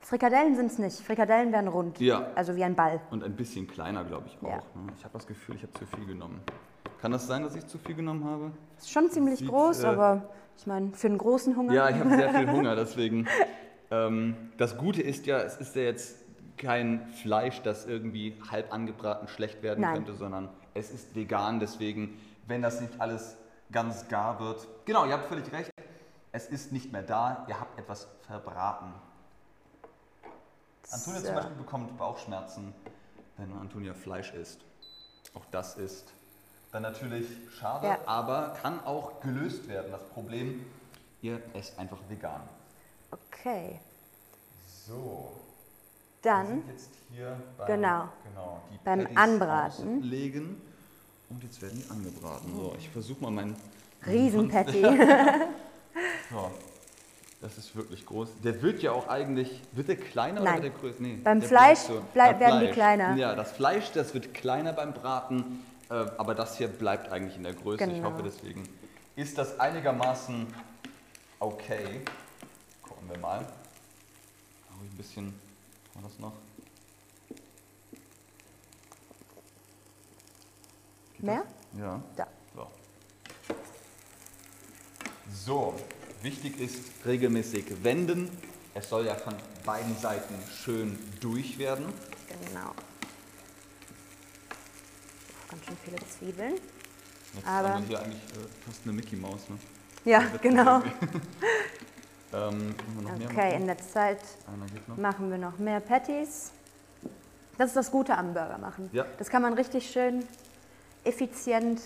Frikadellen 0.00 0.54
sind 0.54 0.66
es 0.66 0.78
nicht. 0.78 1.00
Frikadellen 1.00 1.52
werden 1.52 1.68
rund. 1.68 2.00
Ja. 2.00 2.30
Also 2.34 2.56
wie 2.56 2.64
ein 2.64 2.74
Ball. 2.74 3.00
Und 3.10 3.24
ein 3.24 3.34
bisschen 3.34 3.66
kleiner, 3.66 4.04
glaube 4.04 4.26
ich 4.28 4.38
auch. 4.42 4.48
Ja. 4.48 4.56
ne? 4.56 4.92
Ich 4.96 5.04
habe 5.04 5.12
das 5.14 5.26
Gefühl, 5.26 5.56
ich 5.56 5.62
habe 5.62 5.72
zu 5.72 5.84
viel 5.84 6.06
genommen. 6.06 6.40
Kann 7.00 7.12
das 7.12 7.26
sein, 7.26 7.42
dass 7.42 7.56
ich 7.56 7.66
zu 7.66 7.78
viel 7.78 7.94
genommen 7.94 8.24
habe? 8.24 8.52
Ist 8.78 8.90
schon 8.90 9.10
ziemlich 9.10 9.40
Sieht, 9.40 9.48
groß, 9.48 9.82
äh, 9.82 9.86
aber 9.86 10.30
ich 10.56 10.66
meine, 10.66 10.92
für 10.92 11.08
einen 11.08 11.18
großen 11.18 11.56
Hunger. 11.56 11.72
Ja, 11.72 11.90
ich 11.90 11.96
habe 11.96 12.10
sehr 12.10 12.32
viel 12.32 12.50
Hunger, 12.52 12.76
deswegen. 12.76 13.26
Ähm, 13.90 14.36
das 14.56 14.78
Gute 14.78 15.02
ist 15.02 15.26
ja, 15.26 15.40
es 15.40 15.56
ist 15.56 15.76
ja 15.76 15.82
jetzt 15.82 16.16
kein 16.56 17.06
Fleisch, 17.22 17.62
das 17.62 17.86
irgendwie 17.86 18.40
halb 18.50 18.72
angebraten 18.72 19.28
schlecht 19.28 19.62
werden 19.62 19.80
Nein. 19.80 19.94
könnte, 19.94 20.14
sondern 20.14 20.48
es 20.74 20.90
ist 20.90 21.14
vegan, 21.14 21.60
deswegen, 21.60 22.18
wenn 22.46 22.62
das 22.62 22.80
nicht 22.80 23.00
alles 23.00 23.36
ganz 23.72 24.08
gar 24.08 24.38
wird. 24.40 24.66
Genau, 24.84 25.04
ihr 25.06 25.12
habt 25.14 25.26
völlig 25.26 25.50
recht. 25.52 25.70
Es 26.32 26.46
ist 26.48 26.72
nicht 26.72 26.92
mehr 26.92 27.02
da, 27.02 27.44
ihr 27.48 27.58
habt 27.58 27.78
etwas 27.78 28.08
verbraten. 28.26 28.92
Antonia 30.90 31.20
So. 31.20 31.26
zum 31.26 31.34
Beispiel 31.34 31.56
bekommt 31.56 31.96
Bauchschmerzen, 31.98 32.72
wenn 33.36 33.52
Antonia 33.56 33.94
Fleisch 33.94 34.32
isst. 34.34 34.60
Auch 35.34 35.44
das 35.50 35.76
ist 35.76 36.12
dann 36.72 36.82
natürlich 36.82 37.26
schade, 37.58 37.86
Ja. 37.86 37.98
aber 38.06 38.50
kann 38.60 38.84
auch 38.84 39.20
gelöst 39.20 39.66
werden. 39.68 39.90
Das 39.90 40.06
Problem, 40.10 40.64
ihr 41.22 41.40
esst 41.54 41.78
einfach 41.78 41.98
vegan. 42.08 42.42
Okay, 43.10 43.80
So, 44.66 45.32
dann 46.26 46.46
sind 46.46 46.68
jetzt 46.68 46.90
hier 47.14 47.40
beim, 47.56 47.66
Genau. 47.66 48.08
genau, 48.28 48.60
die 48.72 48.78
Beim 48.84 49.00
Patties 49.00 49.16
Anbraten. 49.16 49.98
auslegen 50.00 50.60
und 51.30 51.42
jetzt 51.42 51.62
werden 51.62 51.82
die 51.82 51.90
angebraten. 51.90 52.52
So, 52.54 52.74
ich 52.78 52.88
versuche 52.90 53.22
mal 53.22 53.30
meinen 53.30 53.56
Riesenpatty. 54.06 54.82
So, 56.30 56.50
das 57.40 57.56
ist 57.56 57.74
wirklich 57.74 58.04
groß. 58.04 58.28
Der 58.44 58.60
wird 58.60 58.82
ja 58.82 58.92
auch 58.92 59.08
eigentlich, 59.08 59.62
wird 59.72 59.88
der 59.88 59.96
kleiner 59.96 60.42
Nein. 60.42 60.54
oder 60.54 60.62
wird 60.64 60.74
der 60.74 60.80
größer? 60.80 61.02
Nee, 61.02 61.18
Beim 61.24 61.40
der 61.40 61.48
Fleisch 61.48 61.78
Beim 62.14 62.38
werden 62.40 62.60
die 62.60 62.66
Fleisch. 62.66 62.74
kleiner. 62.74 63.14
Ja, 63.16 63.34
das 63.34 63.52
Fleisch, 63.52 63.92
das 63.92 64.12
wird 64.12 64.34
kleiner 64.34 64.72
beim 64.74 64.92
Braten, 64.92 65.64
äh, 65.88 65.94
aber 66.18 66.34
das 66.34 66.58
hier 66.58 66.68
bleibt 66.68 67.10
eigentlich 67.12 67.36
in 67.36 67.44
der 67.44 67.54
Größe. 67.54 67.84
Ich 67.84 67.90
Genau. 67.94 68.10
hoffe 68.10 68.22
deswegen 68.24 68.68
ist 69.14 69.38
das 69.38 69.58
einigermaßen 69.58 70.46
okay. 71.40 72.02
Gucken 72.82 73.08
wir 73.08 73.18
mal. 73.18 73.40
Ich 74.84 74.90
ein 74.92 74.96
bisschen, 74.98 75.40
war 75.96 76.02
das 76.02 76.18
noch? 76.18 76.32
Geht 81.14 81.22
Mehr? 81.22 81.44
Das? 81.72 81.80
Ja. 81.80 82.02
Da. 82.16 82.26
So. 82.54 82.70
So, 85.32 85.74
wichtig 86.22 86.60
ist 86.60 86.80
regelmäßig 87.04 87.82
wenden. 87.82 88.30
Es 88.74 88.88
soll 88.90 89.06
ja 89.06 89.14
von 89.14 89.34
beiden 89.64 89.96
Seiten 89.96 90.34
schön 90.50 90.98
durch 91.20 91.58
werden. 91.58 91.86
Genau. 92.48 92.72
Ganz 95.50 95.64
schön 95.64 95.76
viele 95.84 95.96
Zwiebeln. 96.08 96.54
Jetzt 97.34 97.46
Aber- 97.46 97.74
haben 97.74 97.88
wir 97.88 97.96
hier 97.98 98.04
eigentlich 98.06 98.22
äh, 98.22 98.48
fast 98.66 98.80
eine 98.84 98.92
Mickey 98.92 99.16
Maus. 99.16 99.48
Ne? 99.48 99.58
Ja, 100.04 100.20
genau. 100.42 100.82
ähm, 102.36 102.74
Okay, 103.30 103.56
in 103.56 103.66
der 103.66 103.78
Zeit 103.78 104.18
machen 104.96 105.30
wir 105.30 105.38
noch 105.38 105.58
mehr 105.58 105.80
Patties. 105.80 106.52
Das 107.58 107.68
ist 107.68 107.76
das 107.76 107.90
Gute 107.90 108.16
am 108.16 108.34
Burger 108.34 108.58
machen. 108.58 108.90
Ja. 108.92 109.06
Das 109.18 109.30
kann 109.30 109.42
man 109.42 109.54
richtig 109.54 109.90
schön 109.90 110.24
effizient 111.04 111.80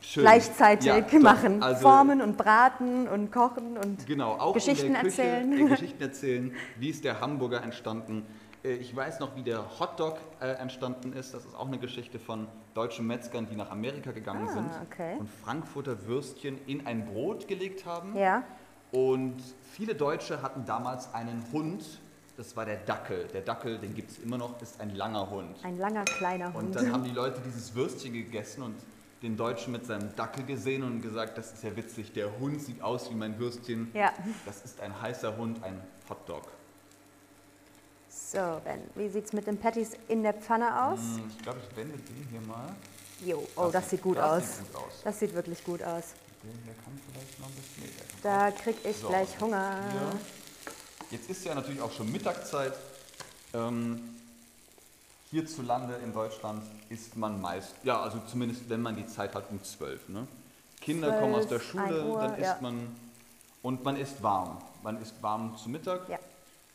Schön. 0.00 0.22
gleichzeitig 0.22 0.86
Ja, 0.86 1.18
machen. 1.20 1.62
Also, 1.62 1.82
Formen 1.82 2.22
und 2.22 2.36
braten 2.36 3.08
und 3.08 3.32
kochen 3.32 3.76
und 3.76 4.06
Genau, 4.06 4.32
auch 4.32 4.54
Geschichten 4.54 4.94
Küche, 4.94 5.22
erzählen. 5.22 5.52
Äh, 5.52 5.64
Geschichten 5.70 6.02
erzählen. 6.02 6.52
Wie 6.78 6.88
ist 6.90 7.04
der 7.04 7.20
Hamburger 7.20 7.62
entstanden? 7.62 8.24
Äh, 8.64 8.74
ich 8.74 8.94
weiß 8.94 9.20
noch, 9.20 9.34
wie 9.36 9.42
der 9.42 9.78
Hotdog 9.80 10.18
äh, 10.40 10.52
entstanden 10.52 11.12
ist. 11.12 11.34
Das 11.34 11.44
ist 11.44 11.54
auch 11.54 11.66
eine 11.66 11.78
Geschichte 11.78 12.18
von 12.18 12.46
deutschen 12.74 13.06
Metzgern, 13.06 13.46
die 13.50 13.56
nach 13.56 13.70
Amerika 13.70 14.12
gegangen 14.12 14.46
Ah, 14.48 14.52
sind 14.52 14.70
okay. 14.90 15.16
und 15.18 15.28
Frankfurter 15.28 16.06
Würstchen 16.06 16.58
in 16.66 16.86
ein 16.86 17.06
Brot 17.06 17.48
gelegt 17.48 17.84
haben. 17.86 18.16
ja. 18.16 18.42
Und 18.92 19.36
viele 19.72 19.94
Deutsche 19.94 20.42
hatten 20.42 20.64
damals 20.66 21.12
einen 21.14 21.44
Hund, 21.52 21.84
das 22.36 22.56
war 22.56 22.64
der 22.64 22.78
Dackel. 22.78 23.28
Der 23.32 23.42
Dackel, 23.42 23.78
den 23.78 23.94
gibt 23.94 24.10
es 24.10 24.18
immer 24.18 24.38
noch, 24.38 24.60
ist 24.62 24.80
ein 24.80 24.94
langer 24.96 25.30
Hund. 25.30 25.56
Ein 25.62 25.78
langer 25.78 26.04
kleiner 26.04 26.46
Und 26.54 26.54
Hund. 26.54 26.76
dann 26.76 26.92
haben 26.92 27.04
die 27.04 27.10
Leute 27.10 27.40
dieses 27.44 27.74
Würstchen 27.74 28.12
gegessen 28.12 28.62
und 28.62 28.74
den 29.22 29.36
Deutschen 29.36 29.72
mit 29.72 29.84
seinem 29.86 30.14
Dackel 30.16 30.44
gesehen 30.44 30.82
und 30.82 31.02
gesagt, 31.02 31.36
das 31.36 31.52
ist 31.52 31.62
ja 31.62 31.76
witzig, 31.76 32.12
der 32.12 32.38
Hund 32.40 32.60
sieht 32.62 32.80
aus 32.82 33.10
wie 33.10 33.14
mein 33.14 33.38
Würstchen. 33.38 33.90
Ja. 33.92 34.12
Das 34.46 34.62
ist 34.64 34.80
ein 34.80 34.98
heißer 35.00 35.36
Hund, 35.36 35.62
ein 35.62 35.78
Hotdog. 36.08 36.48
So, 38.08 38.60
Ben, 38.64 38.80
wie 38.94 39.08
sieht 39.08 39.26
es 39.26 39.32
mit 39.32 39.46
den 39.46 39.58
Patties 39.58 39.90
in 40.08 40.22
der 40.22 40.34
Pfanne 40.34 40.84
aus? 40.86 40.98
Hm, 41.00 41.24
Ich 41.28 41.38
glaube, 41.42 41.58
ich 41.68 41.76
wende 41.76 41.96
den 41.98 42.26
hier 42.30 42.40
mal. 42.40 42.74
Jo, 43.24 43.46
oh, 43.56 43.68
das, 43.70 43.90
sieht 43.90 44.02
gut 44.02 44.16
das 44.16 44.24
aus. 44.42 44.56
Sieht 44.58 44.72
gut 44.72 44.82
aus. 44.82 45.00
Das 45.04 45.18
sieht 45.20 45.34
wirklich 45.34 45.62
gut 45.64 45.82
aus. 45.82 46.14
Hier 46.42 46.74
kann 46.74 46.98
vielleicht 47.12 47.40
noch 47.40 47.48
ein 47.48 47.54
bisschen. 47.54 47.84
Nee, 47.84 47.90
der 48.22 48.50
Da 48.50 48.50
krieg 48.50 48.76
ich 48.84 48.96
So, 48.96 49.08
gleich 49.08 49.40
Hunger. 49.40 49.78
Ja. 49.94 50.12
Jetzt 51.10 51.28
ist 51.28 51.44
ja 51.44 51.54
natürlich 51.54 51.80
auch 51.80 51.92
schon 51.92 52.10
Mittagszeit. 52.10 52.72
Ähm, 53.52 54.00
hierzulande 55.30 55.96
in 56.04 56.12
Deutschland 56.12 56.62
isst 56.88 57.16
man 57.16 57.40
meist, 57.40 57.74
ja, 57.82 58.00
also 58.00 58.18
zumindest 58.26 58.68
wenn 58.68 58.82
man 58.82 58.96
die 58.96 59.06
Zeit 59.06 59.34
hat, 59.34 59.50
um 59.50 59.62
12. 59.62 60.08
Ne? 60.08 60.26
Kinder 60.80 61.12
kommen 61.20 61.34
aus 61.34 61.46
der 61.46 61.60
12, 61.60 61.76
1 61.78 61.88
Schule, 61.90 62.04
Uhr, 62.06 62.20
dann 62.20 62.34
isst 62.34 62.42
ja. 62.42 62.58
man 62.60 62.96
und 63.62 63.84
man 63.84 63.96
isst 63.96 64.22
warm. 64.22 64.58
Man 64.82 65.00
isst 65.02 65.22
warm 65.22 65.56
zu 65.56 65.68
Mittag. 65.68 66.08
Ja. 66.08 66.18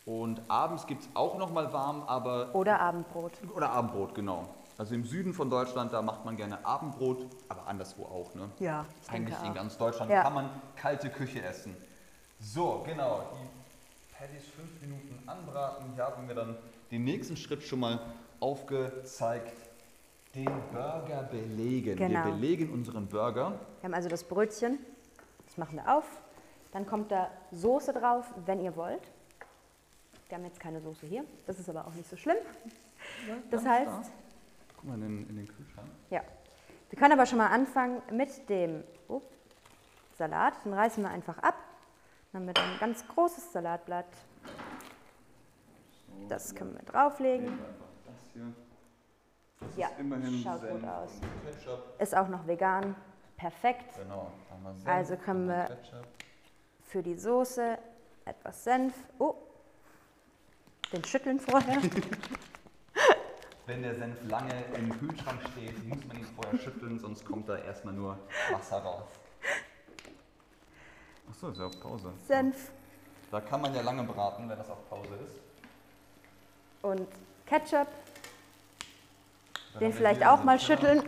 Und 0.06 0.40
abends 0.48 0.86
gibt 0.86 1.02
es 1.02 1.10
auch 1.16 1.38
noch 1.38 1.52
mal 1.52 1.74
warm, 1.74 2.04
aber 2.04 2.54
Oder 2.54 2.80
Abendbrot. 2.80 3.32
oder 3.56 3.72
Abendbrot, 3.72 4.14
genau. 4.14 4.48
Also 4.78 4.94
im 4.94 5.06
Süden 5.06 5.34
von 5.34 5.50
Deutschland, 5.50 5.94
da 5.94 6.02
macht 6.02 6.26
man 6.26 6.36
gerne 6.36 6.66
Abendbrot, 6.66 7.28
aber 7.48 7.66
anderswo 7.68 8.04
auch. 8.04 8.36
Ne? 8.36 8.50
Ja, 8.60 8.86
Eigentlich 9.08 9.42
in 9.44 9.54
ganz 9.54 9.78
Deutschland 9.78 10.12
Ja. 10.12 10.24
kann 10.24 10.34
man 10.34 10.50
kalte 10.76 11.10
Küche 11.10 11.42
essen. 11.42 11.76
So, 12.42 12.84
genau. 12.86 13.24
Die 13.34 14.14
Patties 14.18 14.46
fünf 14.48 14.82
Minuten 14.82 15.18
anbraten. 15.28 15.94
Hier 15.94 16.04
haben 16.04 16.28
wir 16.28 16.36
dann 16.36 16.58
den 16.92 17.06
nächsten 17.06 17.38
Schritt 17.38 17.64
schon 17.64 17.80
mal 17.80 18.00
aufgezeigt. 18.42 19.54
Den 20.36 20.52
Burger 20.74 21.24
belegen. 21.32 21.96
Genau. 21.96 22.26
Wir 22.26 22.32
belegen 22.34 22.74
unseren 22.74 23.08
Burger. 23.08 23.52
Wir 23.80 23.88
haben 23.88 23.94
also 23.94 24.10
das 24.10 24.26
Brötchen. 24.26 24.80
Das 25.46 25.58
machen 25.58 25.78
wir 25.78 25.96
auf. 25.98 26.04
Dann 26.74 26.86
kommt 26.86 27.10
da 27.14 27.32
Soße 27.54 27.94
drauf, 27.94 28.26
wenn 28.46 28.60
ihr 28.60 28.76
wollt. 28.76 29.02
Wir 30.28 30.38
haben 30.38 30.44
jetzt 30.44 30.60
keine 30.60 30.82
Soße 30.82 31.06
hier. 31.06 31.24
Das 31.48 31.58
ist 31.60 31.70
aber 31.70 31.88
auch 31.88 31.94
nicht 31.94 32.10
so 32.10 32.18
schlimm. 32.18 32.36
Das 33.50 33.64
ganz 33.64 33.74
heißt, 33.74 33.88
da. 33.88 34.25
Guck 34.78 34.86
mal 34.86 34.96
in 34.96 35.02
den, 35.02 35.30
in 35.30 35.36
den 35.38 35.48
Kühlschrank. 35.48 35.88
ja. 36.10 36.22
Wir 36.90 37.00
können 37.00 37.14
aber 37.14 37.26
schon 37.26 37.40
mal 37.40 37.48
anfangen 37.48 38.02
mit 38.12 38.48
dem 38.48 38.84
oh, 39.10 39.22
Salat. 40.18 40.54
Den 40.64 40.74
reißen 40.74 41.04
wir 41.04 41.10
einfach 41.10 41.38
ab. 41.40 41.56
Dann 42.32 42.42
haben 42.42 42.48
wir 42.48 42.54
dann 42.54 42.72
ein 42.74 42.80
ganz 42.80 43.06
großes 43.08 43.52
Salatblatt. 43.52 44.06
Das 46.30 46.54
können 46.56 46.74
wir 46.76 46.84
drauflegen. 46.84 47.46
Nehmen 47.48 47.58
wir 47.60 47.68
einfach 47.68 47.86
das 48.06 48.16
hier. 48.34 48.54
Das 49.60 49.78
Ja, 49.78 49.88
ist 49.88 50.00
immerhin 50.00 50.42
schaut 50.44 50.60
Senf 50.62 50.72
gut 50.82 50.90
aus. 50.90 51.12
Ist 52.00 52.16
auch 52.16 52.28
noch 52.30 52.46
vegan. 52.48 52.96
Perfekt. 53.36 53.98
Genau. 53.98 54.32
Senf, 54.78 54.88
Also 54.88 55.18
können 55.18 55.48
wir- 55.48 55.66
Ketchup. 55.66 56.08
Für 56.84 57.02
die 57.04 57.16
Soße 57.16 57.78
etwas 58.26 58.64
Senf. 58.64 58.94
Oh, 59.18 59.36
den 60.94 61.04
schütteln 61.04 61.40
vorher. 61.40 61.82
Wenn 63.68 63.82
der 63.82 63.96
Senf 63.96 64.18
lange 64.30 64.54
im 64.76 64.90
Kühlschrank 65.00 65.42
steht, 65.52 65.84
muss 65.88 65.98
man 66.08 66.18
ihn 66.18 66.26
vorher 66.36 66.60
schütteln, 66.60 67.00
sonst 67.00 67.26
kommt 67.26 67.50
da 67.50 67.58
erstmal 67.58 67.94
nur 67.96 68.18
Wasser 68.52 68.78
raus. 68.78 69.08
Achso, 71.30 71.50
ist 71.50 71.58
ja 71.58 71.66
auf 71.66 71.80
Pause. 71.80 72.14
Senf 72.28 72.72
Da 73.32 73.42
kann 73.42 73.62
man 73.62 73.74
ja 73.74 73.82
lange 73.82 74.04
braten, 74.04 74.48
wenn 74.48 74.58
das 74.58 74.70
auf 74.70 74.88
Pause 74.90 75.16
ist. 75.26 75.42
und 76.84 77.08
Ketchup. 77.48 77.88
Dann 79.74 79.80
Den 79.80 79.94
vielleicht 79.94 80.26
auch 80.26 80.44
mal 80.44 80.60
schütteln. 80.60 81.04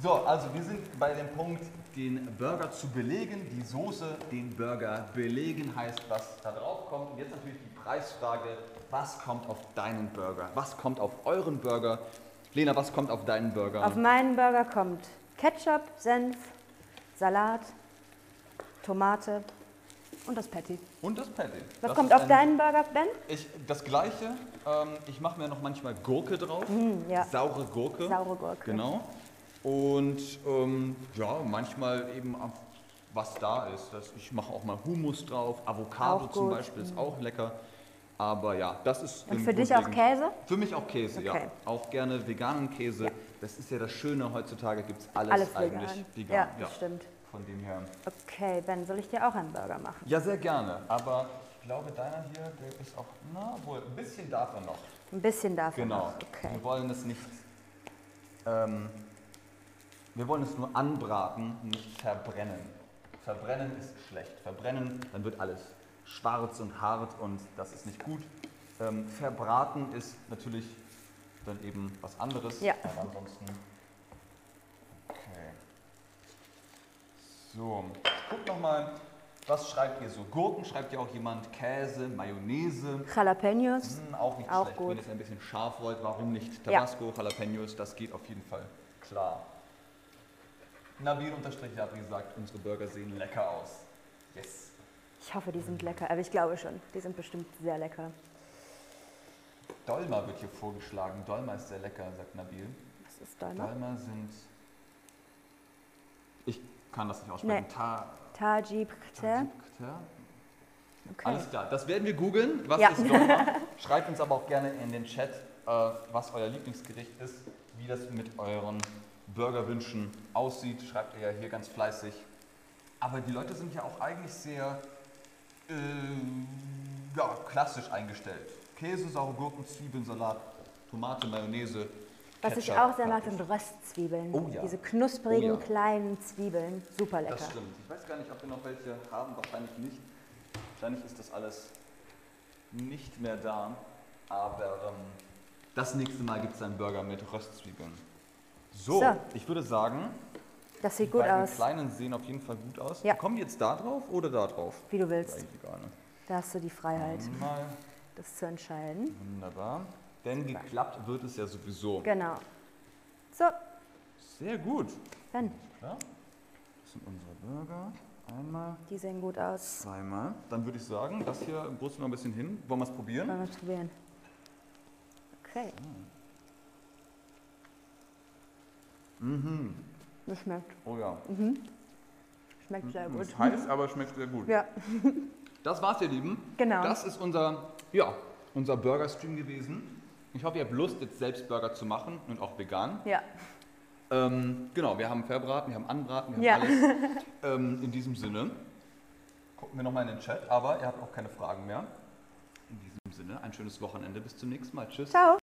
So, 0.00 0.12
also 0.12 0.46
wir 0.54 0.62
sind 0.62 0.98
bei 0.98 1.12
dem 1.12 1.28
Punkt, 1.28 1.62
den 1.96 2.28
Burger 2.38 2.70
zu 2.70 2.86
belegen, 2.88 3.48
die 3.50 3.62
Soße, 3.62 4.16
den 4.30 4.54
Burger 4.54 5.06
belegen 5.12 5.72
heißt, 5.74 6.02
was 6.08 6.40
da 6.42 6.52
drauf 6.52 6.86
kommt. 6.88 7.12
Und 7.12 7.18
jetzt 7.18 7.30
natürlich 7.32 7.58
die 7.58 7.80
Preisfrage, 7.80 8.58
was 8.90 9.18
kommt 9.20 9.48
auf 9.48 9.58
deinen 9.74 10.08
Burger? 10.10 10.50
Was 10.54 10.76
kommt 10.76 11.00
auf 11.00 11.10
euren 11.24 11.58
Burger? 11.58 11.98
Lena, 12.54 12.76
was 12.76 12.92
kommt 12.92 13.10
auf 13.10 13.24
deinen 13.24 13.52
Burger? 13.52 13.84
Auf 13.84 13.96
meinen 13.96 14.36
Burger 14.36 14.64
kommt 14.64 15.00
Ketchup, 15.36 15.82
Senf, 15.98 16.36
Salat, 17.16 17.60
Tomate 18.84 19.42
Und 20.26 20.36
das 20.38 20.46
Patty. 20.46 20.78
Und 21.02 21.18
das 21.18 21.28
Patty. 21.28 21.58
Was 21.80 21.88
Das 21.88 21.94
kommt 21.96 22.12
auf 22.14 22.22
ein- 22.22 22.28
deinen 22.28 22.56
Burger, 22.56 22.84
Ben? 22.94 23.06
Ich, 23.26 23.48
das 23.66 23.82
gleiche. 23.82 24.26
Ähm, 24.66 24.88
ich 25.06 25.20
mache 25.20 25.38
mir 25.40 25.48
noch 25.48 25.60
manchmal 25.60 25.94
Gurke 25.94 26.38
drauf. 26.38 26.64
ja. 27.08 27.24
Saure 27.24 27.64
Gurke. 27.64 28.06
Saure 28.08 28.36
Gurke. 28.36 28.64
Genau. 28.70 29.00
Und 29.62 30.20
ähm, 30.46 30.96
ja, 31.14 31.40
manchmal 31.44 32.08
eben 32.16 32.36
was 33.12 33.34
da 33.34 33.66
ist. 33.68 33.90
Das, 33.92 34.12
ich 34.16 34.32
mache 34.32 34.52
auch 34.52 34.64
mal 34.64 34.78
Hummus 34.84 35.24
drauf. 35.24 35.60
Avocado 35.66 36.26
zum. 36.28 36.50
Beispiel 36.50 36.82
ist 36.82 36.96
auch 36.96 37.20
lecker. 37.20 37.52
Aber 38.16 38.56
ja, 38.56 38.76
das 38.84 39.02
ist. 39.02 39.30
Und 39.30 39.40
für 39.40 39.54
dich 39.54 39.74
auch 39.74 39.88
Käse? 39.90 40.30
Für 40.46 40.56
mich 40.56 40.74
auch 40.74 40.86
Käse, 40.86 41.22
ja. 41.22 41.32
Okay. 41.32 41.48
Auch 41.64 41.88
gerne 41.90 42.26
veganen 42.26 42.68
Käse. 42.70 43.04
Ja. 43.04 43.10
Das 43.40 43.56
ist 43.58 43.70
ja 43.70 43.78
das 43.78 43.92
Schöne, 43.92 44.32
heutzutage 44.32 44.82
gibt 44.82 45.00
es 45.00 45.08
alles, 45.14 45.30
Alles 45.32 45.56
eigentlich 45.56 45.90
vegan. 45.90 46.06
vegan. 46.16 46.36
Ja, 46.36 46.48
das 46.58 46.74
stimmt. 46.76 47.02
Von 47.30 47.44
dem 47.46 47.60
her. 47.60 47.82
Okay, 48.06 48.62
Ben, 48.66 48.84
soll 48.86 48.98
ich 48.98 49.08
dir 49.08 49.26
auch 49.26 49.34
einen 49.34 49.52
Burger 49.52 49.78
machen? 49.78 50.00
Ja, 50.06 50.18
sehr 50.18 50.38
gerne. 50.38 50.80
Aber 50.88 51.28
ich 51.60 51.66
glaube, 51.66 51.92
deiner 51.92 52.24
hier, 52.32 52.50
der 52.60 52.80
ist 52.80 52.96
auch, 52.96 53.04
na 53.32 53.54
wohl, 53.64 53.78
ein 53.86 53.94
bisschen 53.94 54.28
er 54.30 54.60
noch. 54.62 54.78
Ein 55.12 55.20
bisschen 55.20 55.54
davon 55.54 55.82
Genau. 55.84 56.06
noch. 56.06 56.14
Okay. 56.16 56.48
Wir 56.52 56.62
wollen 56.64 56.90
es 56.90 57.04
nicht, 57.04 57.20
ähm, 58.46 58.88
wir 60.18 60.26
wollen 60.26 60.42
es 60.42 60.58
nur 60.58 60.68
anbraten, 60.74 61.56
nicht 61.62 62.00
verbrennen. 62.00 62.58
Verbrennen 63.22 63.70
ist 63.78 63.94
schlecht. 64.08 64.40
Verbrennen, 64.40 64.98
dann 65.12 65.22
wird 65.22 65.38
alles 65.38 65.60
schwarz 66.04 66.58
und 66.58 66.80
hart 66.80 67.20
und 67.20 67.40
das 67.56 67.72
ist 67.72 67.86
nicht 67.86 68.02
gut. 68.02 68.20
Ähm, 68.80 69.06
verbraten 69.06 69.92
ist 69.92 70.16
natürlich 70.28 70.64
dann 71.46 71.62
eben 71.62 71.96
was 72.00 72.18
anderes. 72.18 72.60
Ja. 72.60 72.74
Aber 72.82 73.02
ansonsten. 73.02 73.44
Okay. 75.08 75.52
So, 77.54 77.84
guck 78.28 78.44
nochmal, 78.44 78.90
was 79.46 79.70
schreibt 79.70 80.02
ihr 80.02 80.10
so? 80.10 80.24
Gurken 80.24 80.64
schreibt 80.64 80.92
ja 80.92 80.98
auch 80.98 81.14
jemand, 81.14 81.52
Käse, 81.52 82.08
Mayonnaise. 82.08 83.04
Jalapenos. 83.14 84.00
Hm, 84.00 84.16
auch 84.16 84.36
nicht 84.36 84.50
Auch 84.50 84.64
schlecht. 84.64 84.78
gut. 84.78 84.88
Wenn 84.90 84.96
ihr 84.96 85.02
es 85.04 85.10
ein 85.10 85.18
bisschen 85.18 85.40
scharf 85.40 85.80
wollt, 85.80 85.98
warum 86.02 86.32
nicht? 86.32 86.66
Ja. 86.66 86.80
Tabasco, 86.80 87.12
Jalapenos, 87.16 87.76
das 87.76 87.94
geht 87.94 88.12
auf 88.12 88.26
jeden 88.28 88.42
Fall 88.42 88.66
klar. 89.00 89.46
Nabil 91.00 91.32
unterstrich 91.32 91.70
hat 91.78 91.94
gesagt, 91.94 92.36
unsere 92.36 92.58
Burger 92.58 92.86
sehen 92.88 93.16
lecker 93.16 93.48
aus. 93.50 93.80
Yes. 94.34 94.70
Ich 95.20 95.34
hoffe, 95.34 95.52
die 95.52 95.60
sind 95.60 95.82
lecker. 95.82 96.10
Aber 96.10 96.20
ich 96.20 96.30
glaube 96.30 96.56
schon. 96.56 96.80
Die 96.94 97.00
sind 97.00 97.16
bestimmt 97.16 97.46
sehr 97.62 97.78
lecker. 97.78 98.10
Dolma 99.86 100.26
wird 100.26 100.38
hier 100.38 100.48
vorgeschlagen. 100.48 101.22
Dolma 101.26 101.54
ist 101.54 101.68
sehr 101.68 101.78
lecker, 101.78 102.04
sagt 102.16 102.34
Nabil. 102.34 102.66
Was 103.04 103.28
ist 103.28 103.40
noch? 103.40 103.54
Dolma 103.54 103.96
sind. 103.96 104.30
Ich 106.46 106.60
kann 106.92 107.08
das 107.08 107.22
nicht 107.22 107.30
aussprechen. 107.30 107.64
Nee. 107.68 107.74
Ta 107.74 108.06
Tajib 108.34 108.88
Kter. 109.14 109.46
Ta- 109.78 110.00
Okay. 111.10 111.24
Alles 111.24 111.48
klar, 111.48 111.66
das 111.70 111.88
werden 111.88 112.04
wir 112.04 112.12
googeln. 112.12 112.68
Was 112.68 112.78
Ja. 112.82 112.90
ist 112.90 112.98
Dolma? 112.98 113.46
Schreibt 113.78 114.10
uns 114.10 114.20
aber 114.20 114.34
auch 114.34 114.46
gerne 114.46 114.70
in 114.74 114.92
den 114.92 115.06
Chat, 115.06 115.30
äh, 115.30 115.36
was 116.12 116.34
euer 116.34 116.48
Lieblingsgericht 116.48 117.18
ist, 117.18 117.34
wie 117.78 117.86
das 117.86 118.10
mit 118.10 118.38
euren 118.38 118.76
Burgerwünschen 119.34 120.10
aussieht. 120.34 120.82
Schreibt 120.82 121.14
ihr 121.14 121.30
ja 121.32 121.38
hier 121.38 121.48
ganz 121.48 121.68
fleißig. 121.68 122.14
Aber 123.00 123.20
die 123.20 123.32
Leute 123.32 123.54
sind 123.54 123.74
ja 123.74 123.82
auch 123.82 124.00
eigentlich 124.00 124.32
sehr 124.32 124.80
äh, 125.68 125.74
ja, 127.16 127.36
klassisch 127.48 127.90
eingestellt. 127.90 128.50
Käse, 128.76 129.08
saure 129.08 129.34
Gurken, 129.34 129.66
Zwiebeln, 129.66 130.04
Salat, 130.04 130.38
Tomate, 130.90 131.26
Mayonnaise. 131.26 131.88
Was 132.40 132.56
ich 132.56 132.66
Ketchup, 132.66 132.78
auch 132.78 132.96
sehr 132.96 133.06
mag, 133.06 133.24
sind 133.24 133.40
Röstzwiebeln. 133.40 134.32
Oh 134.32 134.48
ja. 134.52 134.62
Diese 134.62 134.78
knusprigen 134.78 135.50
Oh 135.50 135.54
ja. 135.54 135.60
kleinen 135.60 136.20
Zwiebeln. 136.20 136.82
Super 136.96 137.22
lecker. 137.22 137.36
Das 137.36 137.50
stimmt. 137.50 137.74
Ich 137.84 137.90
weiß 137.90 138.06
gar 138.06 138.16
nicht, 138.16 138.30
ob 138.30 138.40
wir 138.40 138.48
noch 138.48 138.64
welche 138.64 138.96
haben. 139.10 139.36
Wahrscheinlich 139.36 139.76
nicht. 139.78 139.96
Wahrscheinlich 140.74 141.04
ist 141.04 141.18
das 141.18 141.32
alles 141.32 141.70
nicht 142.72 143.20
mehr 143.20 143.36
da. 143.36 143.76
Aber 144.28 144.78
ähm, 144.88 144.94
das 145.74 145.94
nächste 145.94 146.22
Mal 146.22 146.40
gibt 146.40 146.54
es 146.54 146.62
einen 146.62 146.76
Burger 146.76 147.02
mit 147.02 147.20
Röstzwiebeln. 147.32 147.92
So, 148.72 149.00
So. 149.00 149.16
ich 149.34 149.46
würde 149.48 149.62
sagen, 149.62 150.10
Das 150.82 150.96
sieht 150.96 151.08
die 151.08 151.12
gut 151.12 151.22
aus. 151.24 151.54
kleinen 151.56 151.90
sehen 151.90 152.12
auf 152.14 152.22
jeden 152.24 152.40
Fall 152.40 152.56
gut 152.56 152.78
aus. 152.78 153.02
Ja. 153.02 153.14
Kommen 153.14 153.36
die 153.36 153.42
jetzt 153.42 153.60
da 153.60 153.76
drauf 153.76 154.04
oder 154.10 154.30
da 154.30 154.46
drauf? 154.46 154.80
Wie 154.90 154.98
du 154.98 155.08
willst. 155.08 155.38
egal. 155.62 155.78
Ne? 155.80 155.88
Da 156.26 156.34
hast 156.36 156.54
du 156.54 156.60
die 156.60 156.70
Freiheit, 156.70 157.20
Mal 157.40 157.64
das 158.14 158.36
zu 158.36 158.46
entscheiden. 158.46 159.16
wunderbar. 159.32 159.80
Denn 160.24 160.46
geklappt 160.46 161.06
wird 161.06 161.24
es 161.24 161.36
ja 161.36 161.46
sowieso. 161.46 162.00
Genau. 162.00 162.34
So, 163.32 163.44
Sehr 164.38 164.58
gut. 164.58 164.88
Ja? 165.32 165.40
Das 165.42 166.92
sind 166.92 167.06
unsere 167.06 167.34
Burger. 167.42 167.92
Einmal, 168.38 168.76
die 168.90 168.98
sehen 168.98 169.20
gut 169.22 169.38
aus. 169.38 169.80
zweimal. 169.80 170.34
Dann 170.50 170.64
würde 170.64 170.76
ich 170.78 170.84
sagen, 170.84 171.24
das 171.24 171.40
hier 171.42 171.62
brust 171.78 171.98
noch 171.98 172.06
ein 172.06 172.10
bisschen 172.10 172.32
hin. 172.34 172.62
Wollen 172.68 172.80
wir 172.80 172.84
es 172.84 172.90
probieren? 172.90 173.26
Wollen 173.28 173.38
wir 173.38 173.48
es 173.48 173.56
probieren? 173.56 173.90
Okay. 175.42 175.72
Mhm. 179.20 179.74
Das 180.26 180.38
schmeckt. 180.40 180.74
Oh 180.84 180.96
ja. 180.98 181.16
Schmeckt 182.66 182.92
sehr 182.92 183.08
gut. 183.08 183.22
Ist 183.22 183.38
heiß, 183.38 183.68
aber 183.68 183.88
schmeckt 183.88 184.14
sehr 184.14 184.26
gut. 184.26 184.46
Ja, 184.48 184.64
Das 185.62 185.82
war's, 185.82 186.00
ihr 186.00 186.08
Lieben. 186.08 186.38
Genau. 186.56 186.82
Das 186.82 187.04
ist 187.04 187.16
unser, 187.20 187.72
ja, 187.92 188.12
unser 188.54 188.76
Burger-Stream 188.76 189.36
gewesen. 189.36 189.82
Ich 190.34 190.44
hoffe, 190.44 190.58
ihr 190.58 190.64
habt 190.64 190.72
Lust, 190.72 191.00
jetzt 191.00 191.18
selbst 191.18 191.48
Burger 191.48 191.74
zu 191.74 191.84
machen 191.86 192.20
und 192.28 192.40
auch 192.40 192.56
vegan. 192.58 193.00
ja. 193.04 193.22
Ähm, 194.10 194.70
genau, 194.72 194.96
wir 194.96 195.10
haben 195.10 195.22
verbraten, 195.24 195.70
wir 195.70 195.74
haben 195.74 195.84
anbraten, 195.90 196.36
wir 196.36 196.42
Ja. 196.42 196.54
haben 196.54 196.62
alles. 196.62 197.24
Ähm, 197.42 197.82
in 197.82 197.90
diesem 197.90 198.16
Sinne, 198.16 198.50
gucken 199.54 199.78
wir 199.78 199.82
nochmal 199.82 200.04
in 200.04 200.14
den 200.14 200.18
Chat, 200.20 200.48
aber 200.50 200.80
ihr 200.80 200.86
habt 200.86 201.02
auch 201.02 201.12
keine 201.12 201.28
Fragen 201.28 201.66
mehr. 201.66 201.84
In 202.70 202.78
diesem 202.80 202.98
Sinne, 203.12 203.42
ein 203.42 203.52
schönes 203.52 203.78
Wochenende. 203.82 204.18
Bis 204.22 204.34
zum 204.36 204.48
nächsten 204.48 204.74
Mal. 204.76 204.88
Tschüss. 204.88 205.10
Ciao. 205.10 205.36